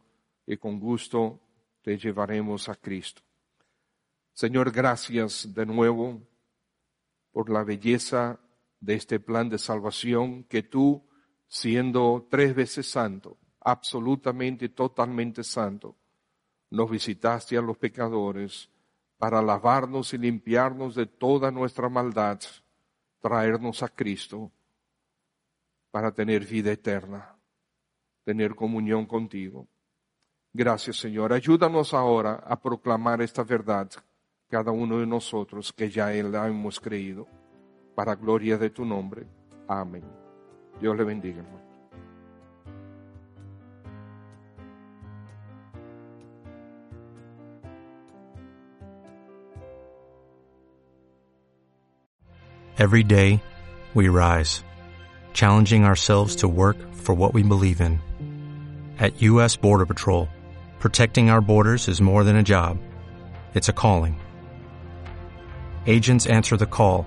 y 0.46 0.58
con 0.58 0.78
gusto 0.78 1.40
te 1.80 1.96
llevaremos 1.96 2.68
a 2.68 2.74
Cristo. 2.74 3.22
Señor, 4.34 4.70
gracias 4.70 5.54
de 5.54 5.64
nuevo 5.64 6.20
por 7.32 7.48
la 7.48 7.64
belleza 7.64 8.38
de 8.86 8.94
este 8.94 9.18
plan 9.18 9.48
de 9.48 9.58
salvación 9.58 10.44
que 10.44 10.62
tú, 10.62 11.04
siendo 11.48 12.28
tres 12.30 12.54
veces 12.54 12.88
santo, 12.88 13.36
absolutamente, 13.60 14.68
totalmente 14.68 15.42
santo, 15.42 15.96
nos 16.70 16.88
visitaste 16.88 17.58
a 17.58 17.62
los 17.62 17.76
pecadores 17.76 18.70
para 19.18 19.42
lavarnos 19.42 20.14
y 20.14 20.18
limpiarnos 20.18 20.94
de 20.94 21.06
toda 21.06 21.50
nuestra 21.50 21.88
maldad, 21.88 22.38
traernos 23.20 23.82
a 23.82 23.88
Cristo 23.88 24.52
para 25.90 26.12
tener 26.12 26.46
vida 26.46 26.70
eterna, 26.70 27.36
tener 28.22 28.54
comunión 28.54 29.04
contigo. 29.04 29.66
Gracias 30.52 30.98
Señor. 30.98 31.32
Ayúdanos 31.32 31.92
ahora 31.92 32.34
a 32.34 32.60
proclamar 32.60 33.20
esta 33.20 33.42
verdad, 33.42 33.90
cada 34.48 34.70
uno 34.70 35.00
de 35.00 35.06
nosotros 35.08 35.72
que 35.72 35.90
ya 35.90 36.10
la 36.10 36.46
hemos 36.46 36.78
creído, 36.78 37.26
para 37.96 38.14
gloria 38.14 38.58
de 38.58 38.68
tu 38.68 38.84
nombre. 38.84 39.26
Amén. 39.68 40.04
Dios 40.78 40.96
le 40.96 41.04
bendiga, 41.04 41.38
hermano. 41.38 41.62
Every 52.78 53.02
day, 53.02 53.42
we 53.94 54.10
rise, 54.10 54.62
challenging 55.32 55.84
ourselves 55.84 56.36
to 56.36 56.48
work 56.48 56.76
for 56.92 57.14
what 57.14 57.32
we 57.32 57.42
believe 57.42 57.80
in. 57.80 58.00
At 58.98 59.22
U.S. 59.22 59.56
Border 59.56 59.86
Patrol, 59.86 60.28
protecting 60.78 61.30
our 61.30 61.40
borders 61.40 61.88
is 61.88 62.02
more 62.02 62.22
than 62.22 62.36
a 62.36 62.42
job. 62.42 62.78
It's 63.54 63.70
a 63.70 63.72
calling. 63.72 64.20
Agents 65.86 66.26
answer 66.26 66.58
the 66.58 66.66
call, 66.66 67.06